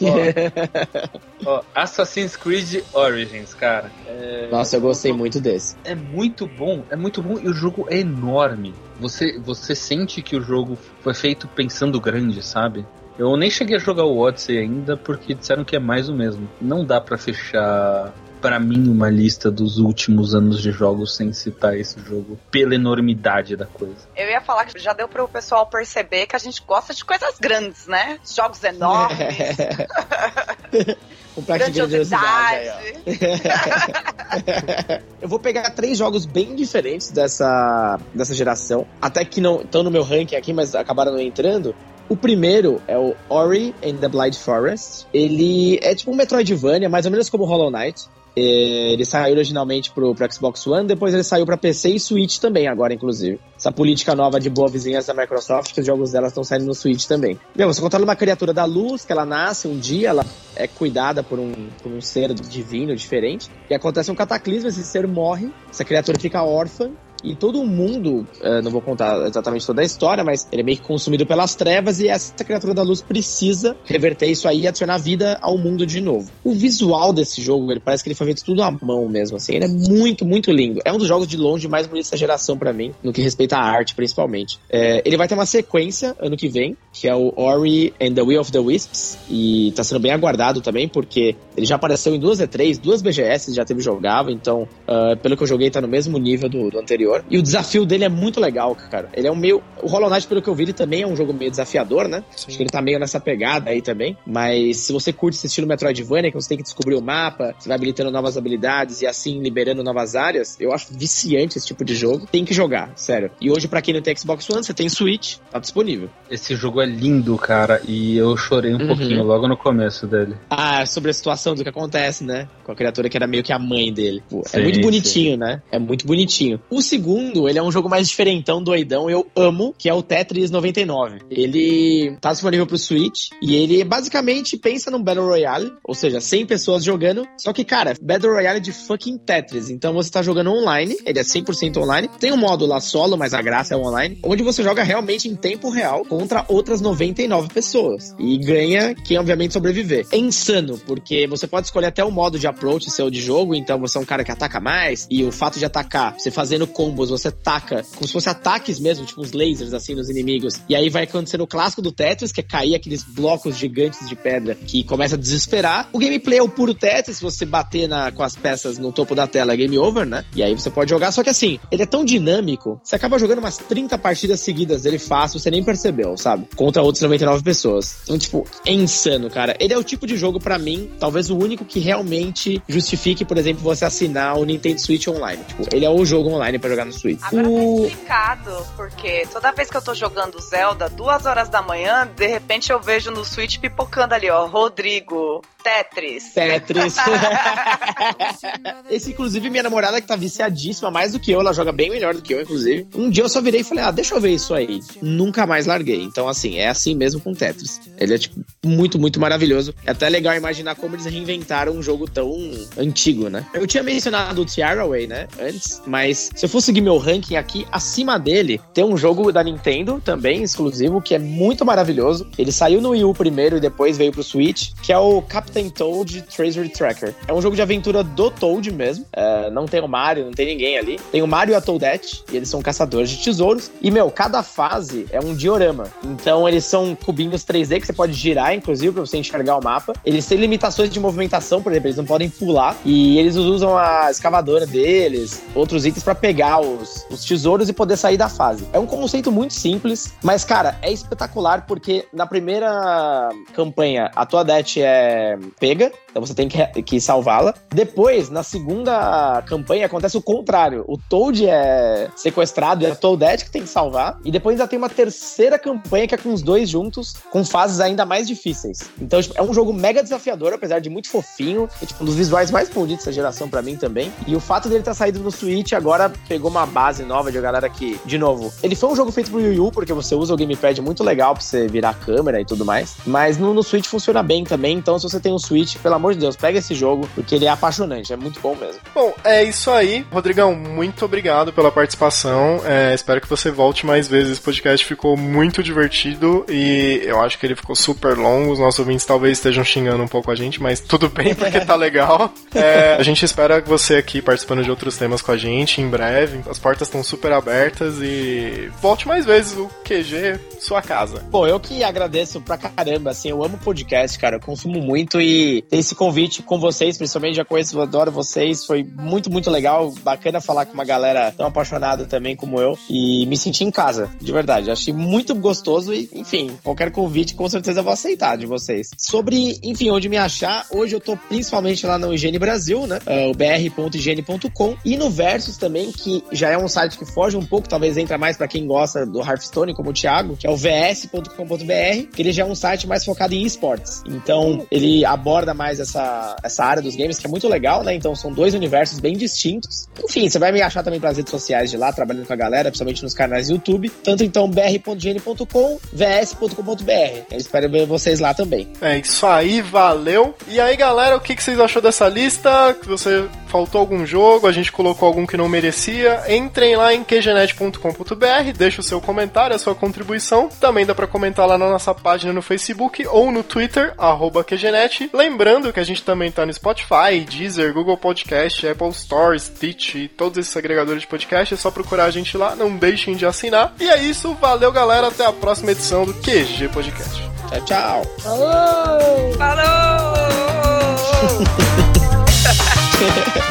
[1.44, 3.92] Ó, ó, Assassin's Creed Origins, cara.
[4.06, 5.76] É, Nossa, eu gostei muito desse.
[5.84, 8.74] é muito bom, é muito bom e o jogo é enorme.
[8.98, 12.86] Você, você sente que o jogo foi feito pensando grande, sabe?
[13.18, 16.48] Eu nem cheguei a jogar o Odyssey ainda porque disseram que é mais o mesmo.
[16.60, 21.76] Não dá pra fechar pra mim uma lista dos últimos anos de jogos sem citar
[21.76, 23.96] esse jogo pela enormidade da coisa.
[24.16, 27.38] Eu ia falar que já deu pro pessoal perceber que a gente gosta de coisas
[27.38, 28.18] grandes, né?
[28.24, 29.18] Jogos enormes,
[31.34, 32.74] Complexo grandiosidade aí, ó.
[33.04, 35.04] grandiosidade.
[35.22, 38.86] Eu vou pegar três jogos bem diferentes dessa, dessa geração.
[39.00, 41.74] Até que não estão no meu ranking aqui, mas acabaram não entrando.
[42.08, 45.06] O primeiro é o Ori and the Blind Forest.
[45.12, 48.06] Ele é tipo um Metroidvania, mais ou menos como Hollow Knight.
[48.38, 52.38] É, Ele saiu originalmente pro, pro Xbox One, depois ele saiu pra PC e Switch
[52.38, 53.40] também, agora, inclusive.
[53.56, 56.74] Essa política nova de boa vizinhança da Microsoft, que os jogos dela estão saindo no
[56.74, 57.36] Switch também.
[57.56, 60.24] Meu, você controla uma criatura da luz, que ela nasce um dia, ela
[60.54, 65.08] é cuidada por um, por um ser divino diferente, e acontece um cataclismo, esse ser
[65.08, 69.84] morre, essa criatura fica órfã, e todo mundo, eh, não vou contar exatamente toda a
[69.84, 73.76] história, mas ele é meio que consumido pelas trevas e essa criatura da luz precisa
[73.84, 76.30] reverter isso aí e adicionar vida ao mundo de novo.
[76.44, 79.54] O visual desse jogo, ele parece que ele foi feito tudo à mão mesmo, assim.
[79.54, 80.80] Ele é muito, muito lindo.
[80.84, 83.56] É um dos jogos de longe mais bonitos da geração pra mim, no que respeita
[83.56, 84.58] à arte, principalmente.
[84.70, 88.22] Eh, ele vai ter uma sequência ano que vem, que é o Ori and the
[88.22, 92.18] Will of the Wisps, e tá sendo bem aguardado também, porque ele já apareceu em
[92.18, 95.88] duas E3, duas BGS, já teve jogável, então, ah, pelo que eu joguei, tá no
[95.88, 97.07] mesmo nível do, do anterior.
[97.30, 99.08] E o desafio dele é muito legal, cara.
[99.14, 99.62] Ele é um meio.
[99.82, 102.22] O Hollow Knight, pelo que eu vi, ele também é um jogo meio desafiador, né?
[102.34, 104.16] Acho que ele tá meio nessa pegada aí também.
[104.26, 107.68] Mas se você curte esse estilo Metroidvania, que você tem que descobrir o mapa, você
[107.68, 111.94] vai habilitando novas habilidades e assim liberando novas áreas, eu acho viciante esse tipo de
[111.94, 112.26] jogo.
[112.30, 113.30] Tem que jogar, sério.
[113.40, 116.08] E hoje, pra quem não tem Xbox One, você tem Switch, tá disponível.
[116.30, 118.86] Esse jogo é lindo, cara, e eu chorei um Uhum.
[118.88, 120.34] pouquinho logo no começo dele.
[120.50, 122.48] Ah, sobre a situação do que acontece, né?
[122.64, 124.22] Com a criatura que era meio que a mãe dele.
[124.28, 125.62] Pô, é Sim, muito bonitinho, né?
[125.70, 126.60] É muito bonitinho.
[126.70, 130.50] O segundo, ele é um jogo mais diferentão, doidão, eu amo, que é o Tetris
[130.50, 131.20] 99.
[131.30, 136.46] Ele tá disponível pro Switch e ele basicamente pensa num Battle Royale, ou seja, 100
[136.46, 139.70] pessoas jogando, só que, cara, Battle Royale de fucking Tetris.
[139.70, 142.10] Então você tá jogando online, ele é 100% online.
[142.18, 145.36] Tem um modo lá solo, mas a graça é online, onde você joga realmente em
[145.36, 150.04] tempo real contra outras 99 pessoas e ganha quem obviamente sobreviver.
[150.10, 153.78] É insano, porque você pode escolher até o modo de approach seu de jogo, então
[153.78, 157.10] você é um cara que ataca mais e o fato de atacar, você fazendo combos,
[157.10, 160.60] você taca como se fosse ataques mesmo, tipo uns lasers assim nos inimigos.
[160.68, 164.16] E aí vai acontecer o clássico do Tetris, que é cair aqueles blocos gigantes de
[164.16, 165.88] pedra que começa a desesperar.
[165.92, 169.26] O gameplay é o puro Tetris, você bater na, com as peças no topo da
[169.26, 170.24] tela, game over, né?
[170.34, 173.38] E aí você pode jogar, só que assim, ele é tão dinâmico, você acaba jogando
[173.38, 176.46] umas 30 partidas seguidas dele fácil, você nem percebeu, sabe?
[176.56, 177.98] Contra outras 99 pessoas.
[178.04, 179.56] Então, tipo, é insano, cara.
[179.60, 183.36] Ele é o tipo de jogo, para mim, talvez o único que realmente justifique, por
[183.36, 185.42] exemplo, você assinar o Nintendo Switch Online.
[185.44, 187.20] Tipo, ele é o jogo online para jogar no Switch.
[187.22, 187.56] Agora o...
[187.56, 192.26] tá explicado, porque toda vez que eu tô jogando Zelda, duas horas da manhã, de
[192.26, 196.32] repente eu vejo no Switch pipocando ali, ó, Rodrigo, Tetris.
[196.32, 196.96] Tetris.
[198.90, 202.14] Esse, inclusive, minha namorada que tá viciadíssima, mais do que eu, ela joga bem melhor
[202.14, 202.86] do que eu, inclusive.
[202.94, 204.80] Um dia eu só virei e falei, ah, deixa eu ver isso aí.
[205.02, 206.02] Nunca mais larguei.
[206.02, 207.82] Então, assim, é assim mesmo com Tetris.
[207.98, 209.74] Ele é, tipo, muito, muito maravilhoso.
[209.84, 212.32] É até legal imaginar como eles reinventaram um jogo tão
[212.78, 213.44] antigo, né?
[213.52, 217.66] Eu tinha mencionado o Tiaraway, né, antes, mas se eu for seguir meu ranking aqui,
[217.70, 222.26] acima dele, tem um jogo da Nintendo, também exclusivo, que é muito maravilhoso.
[222.38, 225.57] Ele saiu no Wii U primeiro e depois veio pro Switch, que é o Captain
[225.68, 227.14] Toad Treasure Tracker.
[227.26, 229.06] É um jogo de aventura do Toad mesmo.
[229.12, 231.00] É, não tem o Mario, não tem ninguém ali.
[231.10, 233.70] Tem o Mario e a Toadette, e eles são caçadores de tesouros.
[233.80, 235.86] E, meu, cada fase é um diorama.
[236.04, 239.94] Então, eles são cubinhos 3D que você pode girar, inclusive, pra você enxergar o mapa.
[240.04, 242.76] Eles têm limitações de movimentação, por exemplo, eles não podem pular.
[242.84, 247.96] E eles usam a escavadora deles, outros itens para pegar os, os tesouros e poder
[247.96, 248.66] sair da fase.
[248.72, 254.82] É um conceito muito simples, mas, cara, é espetacular porque na primeira campanha a Toadette
[254.82, 257.54] é pega, então você tem que, que salvá-la.
[257.70, 260.84] Depois, na segunda campanha, acontece o contrário.
[260.86, 264.18] O Toad é sequestrado e é a Toadette que tem que salvar.
[264.24, 267.80] E depois ainda tem uma terceira campanha que é com os dois juntos, com fases
[267.80, 268.90] ainda mais difíceis.
[269.00, 271.68] Então, tipo, é um jogo mega desafiador, apesar de muito fofinho.
[271.82, 274.12] E, tipo, um dos visuais mais bonitos dessa geração para mim também.
[274.26, 277.68] E o fato dele ter saído no Switch agora pegou uma base nova de galera
[277.68, 280.36] que, de novo, ele foi um jogo feito pro Wii U, porque você usa o
[280.36, 282.96] gamepad muito legal pra você virar a câmera e tudo mais.
[283.06, 284.76] Mas no, no Switch funciona bem também.
[284.76, 287.46] Então, se você tem um Switch, pelo amor de Deus, pega esse jogo, porque ele
[287.46, 288.80] é apaixonante, é muito bom mesmo.
[288.94, 290.04] Bom, é isso aí.
[290.10, 292.60] Rodrigão, muito obrigado pela participação.
[292.64, 294.32] É, espero que você volte mais vezes.
[294.32, 298.52] Esse podcast ficou muito divertido e eu acho que ele ficou super longo.
[298.52, 301.74] Os nossos ouvintes talvez estejam xingando um pouco a gente, mas tudo bem, porque tá
[301.74, 302.32] legal.
[302.54, 306.40] É, a gente espera você aqui participando de outros temas com a gente em breve.
[306.48, 309.56] As portas estão super abertas e volte mais vezes.
[309.56, 311.24] O QG, sua casa.
[311.30, 315.62] Pô, eu que agradeço pra caramba, assim, eu amo podcast, cara, eu consumo muito e
[315.62, 320.40] ter esse convite com vocês, principalmente já conheço, adoro vocês, foi muito, muito legal, bacana
[320.40, 324.32] falar com uma galera tão apaixonada também como eu e me senti em casa, de
[324.32, 328.90] verdade, achei muito gostoso e, enfim, qualquer convite com certeza vou aceitar de vocês.
[328.96, 333.30] Sobre, enfim, onde me achar, hoje eu tô principalmente lá no Higiene Brasil, né, uh,
[333.30, 337.68] o br.higiene.com e no Versus também, que já é um site que foge um pouco,
[337.68, 342.14] talvez entra mais para quem gosta do Hearthstone, como o Thiago, que é o vs.com.br,
[342.14, 344.02] que ele já é um site mais focado em esportes.
[344.06, 347.94] Então, ele aborda mais essa, essa área dos games, que é muito legal, né?
[347.94, 349.88] Então, são dois universos bem distintos.
[350.04, 352.70] Enfim, você vai me achar também pelas redes sociais de lá, trabalhando com a galera,
[352.70, 353.90] principalmente nos canais do YouTube.
[354.02, 356.92] Tanto então, br.gn.com, vs.com.br.
[357.30, 358.68] Eu espero ver vocês lá também.
[358.80, 360.34] É isso aí, valeu.
[360.48, 362.74] E aí, galera, o que, que vocês achou dessa lista?
[362.80, 366.22] Que você faltou algum jogo, a gente colocou algum que não merecia?
[366.28, 370.48] Entrem lá em qgenet.com.br, deixa o seu comentário, a sua contribuição.
[370.60, 374.97] Também dá para comentar lá na nossa página no Facebook ou no Twitter, arroba QGNet.
[375.12, 380.38] Lembrando que a gente também tá no Spotify, Deezer, Google Podcast, Apple Store, Stitch, todos
[380.38, 381.54] esses agregadores de podcast.
[381.54, 383.74] É só procurar a gente lá, não deixem de assinar.
[383.80, 387.22] E é isso, valeu galera, até a próxima edição do QG Podcast.
[387.48, 388.02] Tchau, tchau.
[388.18, 389.78] Falou!